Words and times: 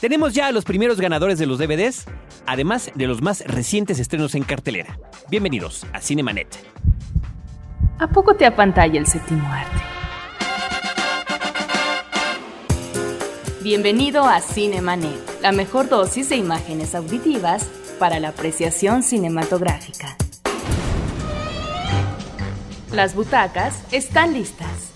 Tenemos 0.00 0.34
ya 0.34 0.48
a 0.48 0.52
los 0.52 0.64
primeros 0.64 1.00
ganadores 1.00 1.38
de 1.38 1.46
los 1.46 1.58
DVDs, 1.58 2.04
además 2.44 2.90
de 2.94 3.06
los 3.06 3.22
más 3.22 3.42
recientes 3.46 3.98
estrenos 3.98 4.34
en 4.34 4.42
cartelera. 4.42 4.98
Bienvenidos 5.30 5.86
a 5.94 6.02
Cinemanet. 6.02 6.48
¿A 7.98 8.06
poco 8.08 8.36
te 8.36 8.44
apantalla 8.44 9.00
el 9.00 9.06
séptimo 9.06 9.48
arte? 9.50 9.80
Bienvenido 13.62 14.24
a 14.24 14.42
Cinemanet, 14.42 15.40
la 15.40 15.52
mejor 15.52 15.88
dosis 15.88 16.28
de 16.28 16.36
imágenes 16.36 16.94
auditivas 16.94 17.64
para 17.98 18.20
la 18.20 18.28
apreciación 18.28 19.02
cinematográfica. 19.02 20.14
Las 22.92 23.14
butacas 23.14 23.82
están 23.92 24.34
listas. 24.34 24.95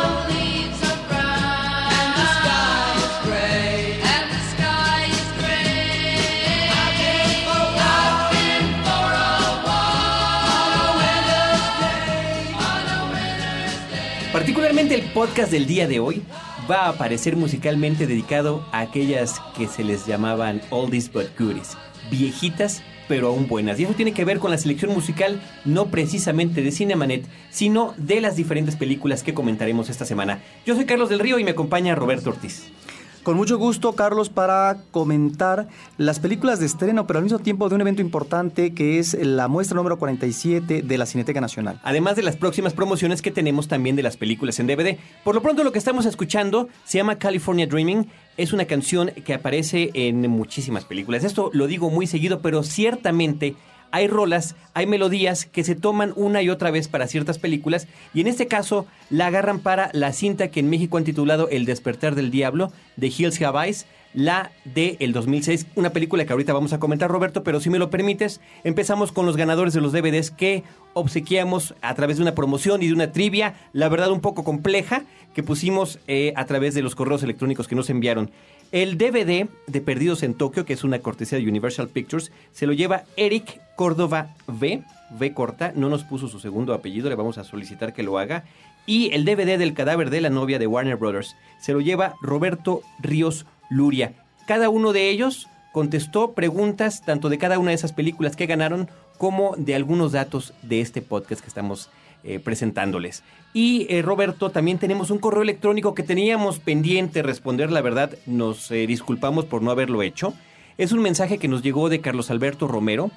El 14.89 15.03
podcast 15.13 15.51
del 15.51 15.67
día 15.67 15.87
de 15.87 15.99
hoy 15.99 16.23
va 16.69 16.85
a 16.85 16.89
aparecer 16.89 17.37
musicalmente 17.37 18.07
dedicado 18.07 18.65
a 18.71 18.79
aquellas 18.79 19.39
que 19.55 19.67
se 19.67 19.83
les 19.83 20.07
llamaban 20.07 20.59
oldies 20.71 21.09
but 21.13 21.27
goodies, 21.37 21.77
viejitas 22.09 22.81
pero 23.07 23.27
aún 23.27 23.47
buenas. 23.47 23.79
Y 23.79 23.83
eso 23.83 23.93
tiene 23.93 24.11
que 24.11 24.25
ver 24.25 24.39
con 24.39 24.51
la 24.51 24.57
selección 24.57 24.91
musical 24.91 25.39
no 25.65 25.87
precisamente 25.87 26.61
de 26.61 26.71
Cinemanet, 26.71 27.25
sino 27.51 27.93
de 27.97 28.21
las 28.21 28.35
diferentes 28.35 28.75
películas 28.75 29.21
que 29.21 29.33
comentaremos 29.33 29.89
esta 29.89 30.03
semana. 30.03 30.39
Yo 30.65 30.75
soy 30.75 30.85
Carlos 30.85 31.09
del 31.09 31.19
Río 31.19 31.37
y 31.37 31.43
me 31.43 31.51
acompaña 31.51 31.93
Roberto 31.93 32.31
Ortiz. 32.31 32.71
Con 33.23 33.37
mucho 33.37 33.59
gusto, 33.59 33.93
Carlos, 33.93 34.29
para 34.29 34.77
comentar 34.89 35.67
las 35.99 36.19
películas 36.19 36.59
de 36.59 36.65
estreno, 36.65 37.05
pero 37.05 37.19
al 37.19 37.23
mismo 37.23 37.37
tiempo 37.37 37.69
de 37.69 37.75
un 37.75 37.81
evento 37.81 38.01
importante 38.01 38.73
que 38.73 38.97
es 38.97 39.13
la 39.13 39.47
muestra 39.47 39.75
número 39.75 39.99
47 39.99 40.81
de 40.81 40.97
la 40.97 41.05
Cineteca 41.05 41.39
Nacional. 41.39 41.79
Además 41.83 42.15
de 42.15 42.23
las 42.23 42.35
próximas 42.35 42.73
promociones 42.73 43.21
que 43.21 43.29
tenemos 43.29 43.67
también 43.67 43.95
de 43.95 44.01
las 44.01 44.17
películas 44.17 44.59
en 44.59 44.65
DVD. 44.65 44.97
Por 45.23 45.35
lo 45.35 45.43
pronto 45.43 45.63
lo 45.63 45.71
que 45.71 45.77
estamos 45.77 46.07
escuchando 46.07 46.67
se 46.83 46.97
llama 46.97 47.19
California 47.19 47.67
Dreaming. 47.67 48.07
Es 48.37 48.53
una 48.53 48.65
canción 48.65 49.11
que 49.23 49.35
aparece 49.35 49.91
en 49.93 50.27
muchísimas 50.27 50.85
películas. 50.85 51.23
Esto 51.23 51.51
lo 51.53 51.67
digo 51.67 51.91
muy 51.91 52.07
seguido, 52.07 52.41
pero 52.41 52.63
ciertamente 52.63 53.55
hay 53.91 54.07
rolas, 54.07 54.55
hay 54.73 54.85
melodías 54.85 55.45
que 55.45 55.63
se 55.63 55.75
toman 55.75 56.13
una 56.15 56.41
y 56.41 56.49
otra 56.49 56.71
vez 56.71 56.87
para 56.87 57.07
ciertas 57.07 57.37
películas 57.37 57.87
y 58.13 58.21
en 58.21 58.27
este 58.27 58.47
caso 58.47 58.85
la 59.09 59.27
agarran 59.27 59.59
para 59.59 59.89
la 59.93 60.13
cinta 60.13 60.49
que 60.49 60.59
en 60.59 60.69
México 60.69 60.97
han 60.97 61.03
titulado 61.03 61.49
El 61.49 61.65
despertar 61.65 62.15
del 62.15 62.31
diablo 62.31 62.71
de 62.97 63.07
Hills 63.07 63.41
Have 63.41 63.65
Eyes, 63.65 63.85
la 64.13 64.51
de 64.65 64.97
el 64.99 65.13
2006, 65.13 65.67
una 65.75 65.91
película 65.91 66.25
que 66.25 66.33
ahorita 66.33 66.53
vamos 66.53 66.73
a 66.73 66.79
comentar 66.79 67.09
Roberto, 67.09 67.43
pero 67.43 67.59
si 67.59 67.69
me 67.69 67.79
lo 67.79 67.89
permites, 67.89 68.41
empezamos 68.63 69.11
con 69.11 69.25
los 69.25 69.37
ganadores 69.37 69.73
de 69.73 69.81
los 69.81 69.93
DVDs 69.93 70.31
que 70.31 70.63
obsequiamos 70.93 71.75
a 71.81 71.95
través 71.95 72.17
de 72.17 72.23
una 72.23 72.35
promoción 72.35 72.83
y 72.83 72.87
de 72.87 72.93
una 72.93 73.11
trivia, 73.11 73.55
la 73.73 73.89
verdad 73.89 74.11
un 74.11 74.19
poco 74.19 74.43
compleja, 74.43 75.03
que 75.33 75.43
pusimos 75.43 75.99
eh, 76.07 76.33
a 76.35 76.45
través 76.45 76.73
de 76.73 76.81
los 76.81 76.95
correos 76.95 77.23
electrónicos 77.23 77.67
que 77.67 77.75
nos 77.75 77.89
enviaron. 77.89 78.31
El 78.71 78.97
DVD 78.97 79.49
de 79.67 79.81
Perdidos 79.81 80.23
en 80.23 80.33
Tokio, 80.33 80.63
que 80.63 80.71
es 80.71 80.85
una 80.85 80.99
cortesía 80.99 81.37
de 81.37 81.47
Universal 81.47 81.89
Pictures, 81.89 82.31
se 82.53 82.65
lo 82.65 82.71
lleva 82.71 83.03
Eric 83.17 83.59
Córdoba 83.75 84.33
V, 84.47 84.83
V 85.11 85.33
corta, 85.33 85.73
no 85.75 85.89
nos 85.89 86.05
puso 86.05 86.29
su 86.29 86.39
segundo 86.39 86.73
apellido, 86.73 87.09
le 87.09 87.15
vamos 87.15 87.37
a 87.37 87.43
solicitar 87.43 87.93
que 87.93 88.01
lo 88.01 88.17
haga. 88.17 88.45
Y 88.85 89.11
el 89.11 89.25
DVD 89.25 89.57
del 89.57 89.73
cadáver 89.73 90.09
de 90.09 90.21
la 90.21 90.29
novia 90.29 90.57
de 90.57 90.67
Warner 90.67 90.95
Brothers 90.95 91.35
se 91.59 91.73
lo 91.73 91.81
lleva 91.81 92.15
Roberto 92.21 92.81
Ríos 92.99 93.45
Luria. 93.69 94.13
Cada 94.47 94.69
uno 94.69 94.93
de 94.93 95.09
ellos 95.09 95.49
contestó 95.73 96.31
preguntas 96.31 97.03
tanto 97.03 97.27
de 97.27 97.37
cada 97.37 97.59
una 97.59 97.71
de 97.71 97.75
esas 97.75 97.91
películas 97.91 98.37
que 98.37 98.45
ganaron 98.45 98.89
como 99.17 99.53
de 99.57 99.75
algunos 99.75 100.13
datos 100.13 100.53
de 100.61 100.79
este 100.79 101.01
podcast 101.01 101.41
que 101.41 101.47
estamos 101.47 101.89
eh, 102.23 102.39
presentándoles. 102.39 103.23
Y 103.53 103.87
eh, 103.89 104.01
Roberto, 104.01 104.49
también 104.49 104.77
tenemos 104.77 105.09
un 105.09 105.17
correo 105.17 105.41
electrónico 105.41 105.95
que 105.95 106.03
teníamos 106.03 106.59
pendiente 106.59 107.23
responder, 107.23 107.71
la 107.71 107.81
verdad 107.81 108.11
nos 108.25 108.69
eh, 108.71 108.85
disculpamos 108.87 109.45
por 109.45 109.61
no 109.61 109.71
haberlo 109.71 110.01
hecho. 110.01 110.33
Es 110.77 110.91
un 110.91 111.01
mensaje 111.01 111.37
que 111.37 111.47
nos 111.47 111.61
llegó 111.61 111.89
de 111.89 111.99
Carlos 111.99 112.31
Alberto 112.31 112.67
Romero 112.67 113.11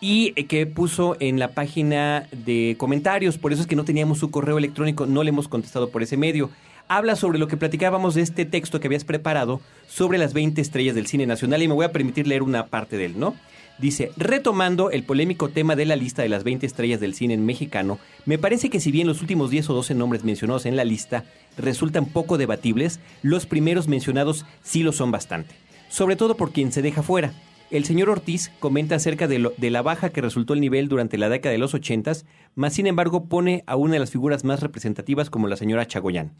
y 0.00 0.32
que 0.44 0.66
puso 0.66 1.16
en 1.20 1.38
la 1.38 1.48
página 1.48 2.28
de 2.30 2.76
comentarios, 2.78 3.36
por 3.36 3.52
eso 3.52 3.62
es 3.62 3.68
que 3.68 3.76
no 3.76 3.84
teníamos 3.84 4.18
su 4.18 4.30
correo 4.30 4.58
electrónico, 4.58 5.06
no 5.06 5.22
le 5.22 5.30
hemos 5.30 5.48
contestado 5.48 5.90
por 5.90 6.02
ese 6.02 6.16
medio. 6.16 6.50
Habla 6.88 7.16
sobre 7.16 7.38
lo 7.38 7.48
que 7.48 7.56
platicábamos 7.56 8.14
de 8.14 8.22
este 8.22 8.44
texto 8.44 8.78
que 8.78 8.86
habías 8.86 9.04
preparado 9.04 9.60
sobre 9.88 10.18
las 10.18 10.34
20 10.34 10.60
estrellas 10.60 10.94
del 10.94 11.06
cine 11.06 11.26
nacional 11.26 11.62
y 11.62 11.68
me 11.68 11.74
voy 11.74 11.84
a 11.84 11.92
permitir 11.92 12.26
leer 12.26 12.42
una 12.42 12.66
parte 12.66 12.96
de 12.96 13.06
él, 13.06 13.18
¿no? 13.18 13.34
Dice, 13.78 14.10
retomando 14.16 14.90
el 14.90 15.02
polémico 15.02 15.50
tema 15.50 15.76
de 15.76 15.84
la 15.84 15.96
lista 15.96 16.22
de 16.22 16.30
las 16.30 16.44
20 16.44 16.64
estrellas 16.64 16.98
del 16.98 17.12
cine 17.12 17.36
mexicano, 17.36 17.98
me 18.24 18.38
parece 18.38 18.70
que 18.70 18.80
si 18.80 18.90
bien 18.90 19.06
los 19.06 19.20
últimos 19.20 19.50
10 19.50 19.68
o 19.68 19.74
12 19.74 19.94
nombres 19.94 20.24
mencionados 20.24 20.64
en 20.64 20.76
la 20.76 20.84
lista 20.84 21.24
resultan 21.58 22.06
poco 22.06 22.38
debatibles, 22.38 23.00
los 23.22 23.44
primeros 23.44 23.86
mencionados 23.86 24.46
sí 24.62 24.82
lo 24.82 24.92
son 24.92 25.10
bastante. 25.10 25.54
Sobre 25.90 26.16
todo 26.16 26.36
por 26.38 26.52
quien 26.52 26.72
se 26.72 26.80
deja 26.80 27.02
fuera. 27.02 27.34
El 27.70 27.84
señor 27.84 28.08
Ortiz 28.08 28.50
comenta 28.60 28.94
acerca 28.94 29.28
de, 29.28 29.40
lo, 29.40 29.52
de 29.58 29.70
la 29.70 29.82
baja 29.82 30.08
que 30.10 30.22
resultó 30.22 30.54
el 30.54 30.60
nivel 30.60 30.88
durante 30.88 31.18
la 31.18 31.28
década 31.28 31.52
de 31.52 31.58
los 31.58 31.74
80, 31.74 32.12
mas 32.54 32.72
sin 32.72 32.86
embargo 32.86 33.24
pone 33.24 33.62
a 33.66 33.76
una 33.76 33.94
de 33.94 33.98
las 33.98 34.10
figuras 34.10 34.44
más 34.44 34.60
representativas 34.60 35.28
como 35.28 35.48
la 35.48 35.56
señora 35.56 35.86
Chagoyán. 35.86 36.32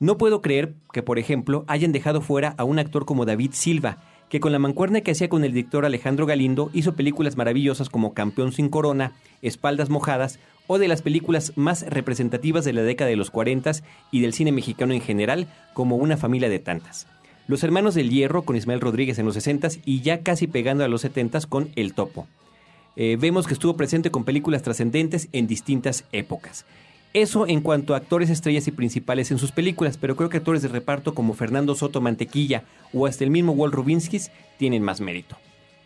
No 0.00 0.16
puedo 0.16 0.40
creer 0.40 0.74
que, 0.92 1.02
por 1.02 1.18
ejemplo, 1.18 1.64
hayan 1.66 1.90
dejado 1.90 2.20
fuera 2.20 2.54
a 2.56 2.64
un 2.64 2.78
actor 2.78 3.04
como 3.04 3.26
David 3.26 3.50
Silva, 3.52 3.98
que 4.28 4.40
con 4.40 4.52
la 4.52 4.58
mancuerna 4.58 5.00
que 5.00 5.12
hacía 5.12 5.28
con 5.28 5.44
el 5.44 5.52
director 5.52 5.84
Alejandro 5.84 6.26
Galindo 6.26 6.70
hizo 6.72 6.94
películas 6.94 7.36
maravillosas 7.36 7.88
como 7.88 8.14
Campeón 8.14 8.52
sin 8.52 8.68
Corona, 8.68 9.12
Espaldas 9.42 9.88
Mojadas 9.88 10.38
o 10.66 10.78
de 10.78 10.88
las 10.88 11.02
películas 11.02 11.52
más 11.56 11.84
representativas 11.88 12.64
de 12.64 12.74
la 12.74 12.82
década 12.82 13.10
de 13.10 13.16
los 13.16 13.30
40 13.30 13.72
y 14.10 14.20
del 14.20 14.34
cine 14.34 14.52
mexicano 14.52 14.92
en 14.92 15.00
general, 15.00 15.48
como 15.72 15.96
Una 15.96 16.16
familia 16.16 16.48
de 16.48 16.58
tantas. 16.58 17.06
Los 17.46 17.64
Hermanos 17.64 17.94
del 17.94 18.10
Hierro 18.10 18.42
con 18.42 18.56
Ismael 18.56 18.80
Rodríguez 18.80 19.18
en 19.18 19.24
los 19.24 19.34
60 19.34 19.68
y 19.86 20.02
ya 20.02 20.22
casi 20.22 20.46
pegando 20.46 20.84
a 20.84 20.88
los 20.88 21.00
70 21.00 21.40
con 21.48 21.70
El 21.76 21.94
Topo. 21.94 22.26
Eh, 22.96 23.16
vemos 23.18 23.46
que 23.46 23.54
estuvo 23.54 23.76
presente 23.76 24.10
con 24.10 24.24
películas 24.24 24.62
trascendentes 24.62 25.28
en 25.32 25.46
distintas 25.46 26.04
épocas. 26.12 26.66
Eso 27.14 27.46
en 27.46 27.62
cuanto 27.62 27.94
a 27.94 27.96
actores 27.96 28.28
estrellas 28.28 28.68
y 28.68 28.72
principales 28.72 29.30
en 29.30 29.38
sus 29.38 29.50
películas, 29.50 29.96
pero 29.96 30.14
creo 30.14 30.28
que 30.28 30.36
actores 30.36 30.62
de 30.62 30.68
reparto 30.68 31.14
como 31.14 31.34
Fernando 31.34 31.74
Soto 31.74 32.00
Mantequilla 32.00 32.64
o 32.92 33.06
hasta 33.06 33.24
el 33.24 33.30
mismo 33.30 33.52
Walt 33.52 33.74
Rubinskis 33.74 34.30
tienen 34.58 34.82
más 34.82 35.00
mérito. 35.00 35.36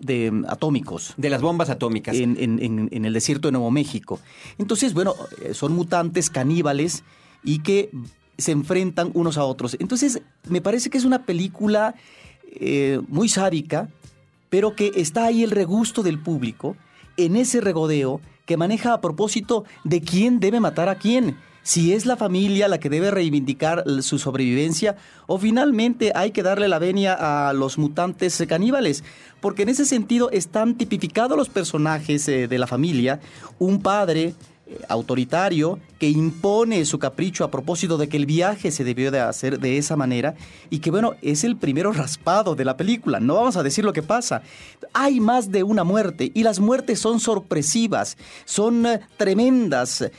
de 0.01 0.43
atómicos 0.47 1.13
De 1.17 1.29
las 1.29 1.41
bombas 1.41 1.69
atómicas. 1.69 2.15
en, 2.15 2.35
en- 2.39 2.59
en- 2.61 2.89
en 2.91 3.05
el 3.05 3.13
desierto 3.13 3.47
de 3.47 3.53
Nuevo 3.53 3.71
México. 3.71 4.19
Entonces, 4.57 4.93
bueno, 4.93 5.13
eh, 5.41 5.53
son 5.53 5.73
mutantes 5.73 6.29
caníbales 6.29 7.03
y 7.43 7.59
que 7.59 7.89
se 8.37 8.51
enfrentan 8.51 9.11
unos 9.13 9.37
a 9.37 9.43
otros. 9.43 9.75
Entonces, 9.79 10.21
me 10.49 10.61
parece 10.61 10.89
que 10.89 10.97
es 10.97 11.05
una 11.05 11.25
película 11.25 11.95
eh, 12.51 12.99
muy 13.07 13.29
sádica, 13.29 13.89
pero 14.49 14.75
que 14.75 14.91
está 14.95 15.25
ahí 15.25 15.43
el 15.43 15.51
regusto 15.51 16.03
del 16.03 16.19
público 16.19 16.75
en 17.17 17.35
ese 17.35 17.61
regodeo 17.61 18.21
que 18.45 18.57
maneja 18.57 18.93
a 18.93 19.01
propósito 19.01 19.63
de 19.83 20.01
quién 20.01 20.39
debe 20.39 20.59
matar 20.59 20.89
a 20.89 20.95
quién. 20.95 21.37
Si 21.69 21.93
es 21.93 22.07
la 22.07 22.17
familia 22.17 22.67
la 22.67 22.79
que 22.79 22.89
debe 22.89 23.11
reivindicar 23.11 23.83
su 24.01 24.17
sobrevivencia 24.17 24.95
o 25.27 25.37
finalmente 25.37 26.11
hay 26.15 26.31
que 26.31 26.41
darle 26.41 26.67
la 26.67 26.79
venia 26.79 27.13
a 27.13 27.53
los 27.53 27.77
mutantes 27.77 28.43
caníbales. 28.49 29.03
Porque 29.39 29.61
en 29.61 29.69
ese 29.69 29.85
sentido 29.85 30.31
están 30.31 30.73
tipificados 30.79 31.37
los 31.37 31.47
personajes 31.47 32.27
eh, 32.27 32.47
de 32.47 32.57
la 32.57 32.65
familia. 32.65 33.19
Un 33.59 33.83
padre 33.83 34.33
eh, 34.69 34.81
autoritario 34.87 35.79
que 35.99 36.09
impone 36.09 36.85
su 36.85 36.99
capricho 36.99 37.43
a 37.43 37.51
propósito 37.51 37.97
de 37.97 38.07
que 38.07 38.17
el 38.17 38.25
viaje 38.25 38.71
se 38.71 38.83
debió 38.83 39.09
de 39.09 39.19
hacer 39.19 39.59
de 39.59 39.77
esa 39.77 39.95
manera 39.95 40.35
y 40.69 40.79
que 40.79 40.91
bueno, 40.91 41.15
es 41.21 41.43
el 41.43 41.57
primero 41.57 41.91
raspado 41.91 42.55
de 42.55 42.65
la 42.65 42.77
película, 42.77 43.19
no 43.19 43.35
vamos 43.35 43.57
a 43.57 43.63
decir 43.63 43.83
lo 43.83 43.93
que 43.93 44.03
pasa. 44.03 44.43
Hay 44.93 45.19
más 45.19 45.51
de 45.51 45.63
una 45.63 45.83
muerte 45.83 46.31
y 46.33 46.43
las 46.43 46.59
muertes 46.59 46.99
son 46.99 47.19
sorpresivas, 47.19 48.15
son 48.45 48.85
eh, 48.85 49.01
tremendas. 49.17 50.09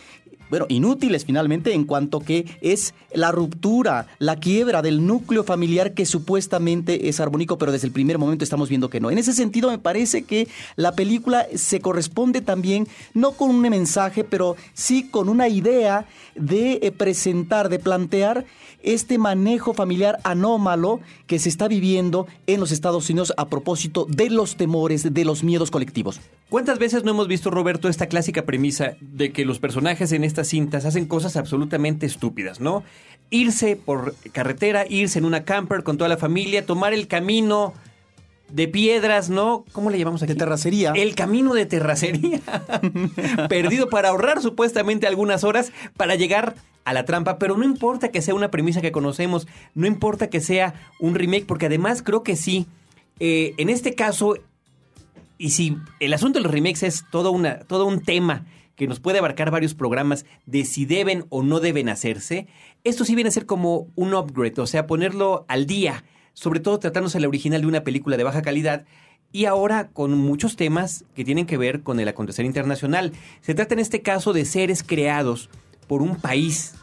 Bueno, 0.51 0.67
inútiles 0.69 1.25
finalmente 1.25 1.73
en 1.73 1.85
cuanto 1.85 2.21
que 2.21 2.45
es 2.61 2.93
la 3.15 3.31
ruptura, 3.31 4.09
la 4.19 4.37
quiebra 4.37 4.83
del 4.83 5.07
núcleo 5.07 5.45
familiar 5.45 5.95
que 5.95 6.07
supuestamente 6.07 7.09
es 7.09 7.21
armónico, 7.21 7.57
pero 7.57 7.71
desde 7.71 7.87
el 7.87 7.93
primer 7.93 8.19
momento 8.19 8.43
estamos 8.43 8.69
viendo 8.69 8.91
que 8.91 9.01
no. 9.01 9.11
En 9.11 9.19
ese 9.19 9.33
sentido 9.33 9.71
me 9.71 9.79
parece 9.79 10.23
que 10.23 10.49
la 10.75 10.93
película 10.93 11.47
se 11.55 11.81
corresponde 11.81 12.41
también 12.41 12.89
no 13.15 13.33
con 13.33 13.51
un 13.51 13.61
mensaje, 13.61 14.25
pero 14.25 14.57
sí 14.75 15.05
con 15.09 15.29
una 15.29 15.49
idea 15.49 16.07
de 16.35 16.81
eh, 16.83 16.91
presentar, 16.91 17.69
de 17.69 17.79
plantear 17.79 18.45
este 18.83 19.19
manejo 19.19 19.75
familiar 19.75 20.19
anómalo 20.25 21.01
que 21.27 21.39
se 21.39 21.49
está 21.49 21.69
viviendo 21.69 22.27
en 22.47 22.61
los 22.61 22.73
Estados 22.73 23.09
Unidos 23.09 23.33
a 23.37 23.49
propósito 23.49 24.07
de 24.09 24.31
los 24.31 24.57
temores, 24.57 25.13
de 25.13 25.25
los 25.25 25.45
miedos 25.45 25.71
colectivos. 25.71 26.21
¿Cuántas 26.51 26.81
veces 26.81 27.05
no 27.05 27.13
hemos 27.13 27.29
visto, 27.29 27.49
Roberto, 27.53 27.89
esta 27.89 28.09
clásica 28.09 28.45
premisa 28.45 28.97
de 29.01 29.31
que 29.33 29.45
los 29.45 29.61
personajes 29.61 30.11
en 30.11 30.25
estas 30.25 30.49
cintas 30.49 30.85
hacen 30.85 31.07
cosas 31.07 31.37
absolutamente 31.37 32.07
estúpidas, 32.07 32.59
¿no? 32.59 32.83
Irse 33.31 33.77
por 33.77 34.17
carretera, 34.33 34.85
irse 34.89 35.21
en 35.21 35.27
una 35.27 35.45
camper 35.45 35.85
con 35.85 35.97
toda 35.97 36.09
la 36.09 36.17
familia, 36.17 36.67
tomar 36.67 36.93
el 36.93 37.07
camino 37.07 37.73
de 38.49 38.67
piedras, 38.67 39.31
¿no? 39.31 39.65
¿Cómo 39.71 39.91
le 39.91 39.99
llamamos 40.01 40.25
aquí? 40.25 40.33
De 40.33 40.39
terracería. 40.41 40.93
El 40.97 41.15
camino 41.15 41.55
de 41.55 41.67
terracería. 41.67 42.41
Perdido 43.49 43.89
para 43.89 44.09
ahorrar 44.09 44.43
supuestamente 44.43 45.07
algunas 45.07 45.45
horas 45.45 45.71
para 45.97 46.17
llegar 46.17 46.57
a 46.85 46.93
la 46.93 47.05
trampa, 47.05 47.39
pero 47.39 47.57
no 47.57 47.65
importa 47.65 48.09
que 48.09 48.23
sea 48.23 48.35
una 48.35 48.51
premisa 48.51 48.81
que 48.81 48.91
conocemos, 48.91 49.47
no 49.77 49.87
importa 49.87 50.29
que 50.31 50.41
sea 50.41 50.75
un 50.99 51.15
remake, 51.15 51.47
porque 51.47 51.67
además 51.67 52.03
creo 52.03 52.25
que 52.25 52.35
sí. 52.35 52.67
eh, 53.21 53.55
en 53.57 53.69
este 53.69 53.95
caso, 53.95 54.35
y 55.41 55.51
si 55.51 55.79
el 56.01 56.13
asunto 56.13 56.39
de 56.39 56.43
los 56.43 56.53
remakes 56.53 56.83
es 56.83 57.07
todo, 57.11 57.33
una, 57.33 57.61
todo 57.61 57.87
un 57.87 58.03
tema 58.03 58.45
que 58.77 58.87
nos 58.87 59.01
puede 59.01 59.21
abarcar 59.21 59.51
varios 59.51 59.75
programas 59.75 60.27
de 60.45 60.67
si 60.67 60.85
deben 60.85 61.25
o 61.31 61.43
no 61.43 61.61
deben 61.61 61.89
hacerse, 61.89 62.47
esto 62.85 63.07
sí 63.07 63.15
viene 63.15 63.29
a 63.29 63.33
ser 63.33 63.47
como 63.47 63.87
un 63.97 64.13
upgrade, 64.13 64.61
o 64.61 64.67
sea, 64.67 64.87
ponerlo 64.87 65.47
al 65.49 65.65
día, 65.65 66.05
sobre 66.35 66.61
todo 66.61 66.79
tratándose 66.79 67.17
de 67.17 67.23
la 67.23 67.29
original 67.29 67.63
de 67.63 67.69
una 67.69 67.85
película 67.85 68.19
de 68.19 68.25
baja 68.25 68.43
calidad 68.43 68.85
y 69.33 69.47
ahora 69.47 69.89
con 69.89 70.13
muchos 70.19 70.57
temas 70.57 71.07
que 71.15 71.25
tienen 71.25 71.47
que 71.47 71.57
ver 71.57 71.83
con 71.83 72.01
el 72.01 72.09
acontecer 72.09 72.45
internacional. 72.45 73.13
Se 73.41 73.55
trata 73.55 73.73
en 73.73 73.81
este 73.81 74.03
caso 74.03 74.35
de 74.35 74.45
seres 74.45 74.83
creados 74.83 75.49
por 75.87 76.03
un 76.03 76.17
país, 76.17 76.75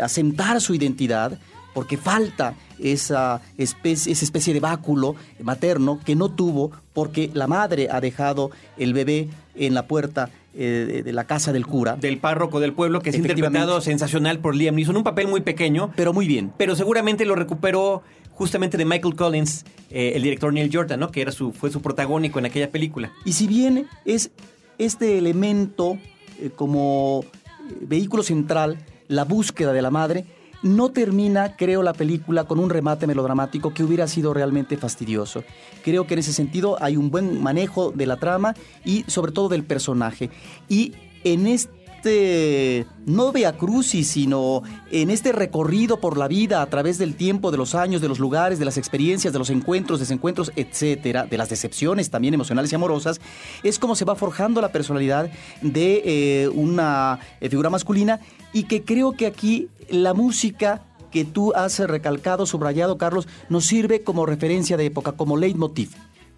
asentar 0.01 0.61
su 0.61 0.75
identidad, 0.75 1.39
porque 1.75 1.97
falta 1.97 2.55
esa 2.79 3.41
especie, 3.59 4.13
esa 4.13 4.25
especie 4.25 4.53
de 4.55 4.61
báculo 4.61 5.15
materno 5.43 6.01
que 6.05 6.15
no 6.17 6.31
tuvo 6.31 6.73
porque 6.93 7.31
la 7.33 7.47
madre 7.47 7.89
ha 7.91 8.01
dejado 8.01 8.51
el 8.77 8.93
bebé 8.93 9.29
en 9.55 9.75
la 9.75 9.87
puerta 9.87 10.31
eh, 10.55 11.03
de, 11.05 11.13
la 11.13 11.25
casa 11.25 11.53
del 11.53 11.67
cura. 11.67 11.97
Del 11.97 12.19
párroco 12.19 12.61
del 12.61 12.73
pueblo, 12.73 13.01
que 13.01 13.11
es 13.11 13.17
interpretado 13.17 13.81
sensacional 13.81 14.39
por 14.39 14.55
Liam 14.55 14.75
Neeson. 14.75 14.97
Un 14.97 15.05
papel 15.05 15.29
muy 15.29 15.41
pequeño, 15.41 15.93
Pero 15.97 16.13
muy 16.13 16.27
bien. 16.27 16.53
pero 16.59 16.77
seguramente 16.77 17.25
lo 17.25 17.35
recuperó 17.35 18.03
justamente 18.35 18.77
de 18.77 18.85
Michael 18.85 19.15
Collins, 19.15 19.65
eh, 19.91 20.13
el 20.15 20.23
director 20.23 20.53
Neil 20.53 20.71
Jordan, 20.73 21.01
¿no? 21.01 21.11
Que 21.11 21.23
era 21.23 21.33
su, 21.33 21.53
fue 21.53 21.71
su 21.71 21.81
protagónico 21.81 22.39
en 22.39 22.47
aquella 22.47 22.71
película. 22.71 23.13
Y 23.25 23.35
si 23.35 23.47
bien 23.47 23.87
es 24.05 24.31
este 24.79 25.19
elemento 25.19 25.99
eh, 26.41 26.51
como 26.55 27.25
eh, 27.25 27.75
vehículo 27.83 28.23
central, 28.23 28.79
la 29.09 29.25
búsqueda 29.25 29.73
de 29.73 29.83
la 29.83 29.91
madre, 29.91 30.25
no 30.63 30.91
termina, 30.91 31.57
creo, 31.57 31.83
la 31.83 31.93
película 31.93 32.45
con 32.45 32.59
un 32.59 32.71
remate 32.71 33.07
melodramático 33.07 33.75
que 33.75 33.83
hubiera 33.83 34.07
sido 34.07 34.33
realmente 34.33 34.77
fastidioso. 34.77 35.45
Creo 35.85 36.07
que 36.07 36.15
en 36.15 36.21
ese 36.21 36.33
sentido 36.33 36.77
hay 36.81 36.97
un 36.97 37.11
buen 37.11 37.43
manejo 37.43 37.91
de 37.91 38.07
la 38.07 38.17
trama 38.17 38.55
y 38.85 39.05
sobre 39.09 39.33
todo 39.33 39.49
del 39.49 39.65
personaje. 39.65 40.31
Y 40.69 40.95
en 41.25 41.47
este, 41.47 41.82
no 42.05 43.33
Via 43.33 43.57
Crucis, 43.57 44.09
sino 44.09 44.63
en 44.91 45.11
este 45.11 45.33
recorrido 45.33 46.01
por 46.01 46.19
la 46.19 46.29
vida 46.29 46.63
a 46.63 46.67
través 46.67 46.99
del 46.99 47.15
tiempo, 47.15 47.51
de 47.51 47.59
los 47.59 47.75
años, 47.75 48.01
de 48.01 48.09
los 48.09 48.19
lugares, 48.19 48.59
de 48.59 48.65
las 48.65 48.79
experiencias, 48.79 49.33
de 49.33 49.39
los 49.39 49.51
encuentros, 49.51 50.01
desencuentros, 50.01 50.53
etcétera, 50.57 51.27
de 51.27 51.39
las 51.39 51.49
decepciones 51.49 52.11
también 52.11 52.35
emocionales 52.35 52.73
y 52.73 52.75
amorosas, 52.75 53.21
es 53.63 53.79
como 53.79 53.95
se 53.95 54.05
va 54.05 54.17
forjando 54.17 54.61
la 54.61 54.73
personalidad 54.73 55.31
de 55.61 56.03
eh, 56.05 56.49
una 56.49 57.19
eh, 57.41 57.49
figura 57.49 57.71
masculina 57.71 58.21
y 58.53 58.65
que 58.65 58.83
creo 58.83 59.13
que 59.13 59.27
aquí 59.27 59.69
la 59.89 60.15
música 60.15 60.83
que 61.11 61.25
tú 61.25 61.53
has 61.55 61.79
recalcado, 61.79 62.47
subrayado, 62.47 62.99
Carlos, 62.99 63.29
nos 63.49 63.67
sirve 63.67 64.03
como 64.03 64.27
referencia 64.27 64.77
de 64.77 64.87
época, 64.87 65.13
como 65.13 65.37
leitmotiv. 65.37 65.91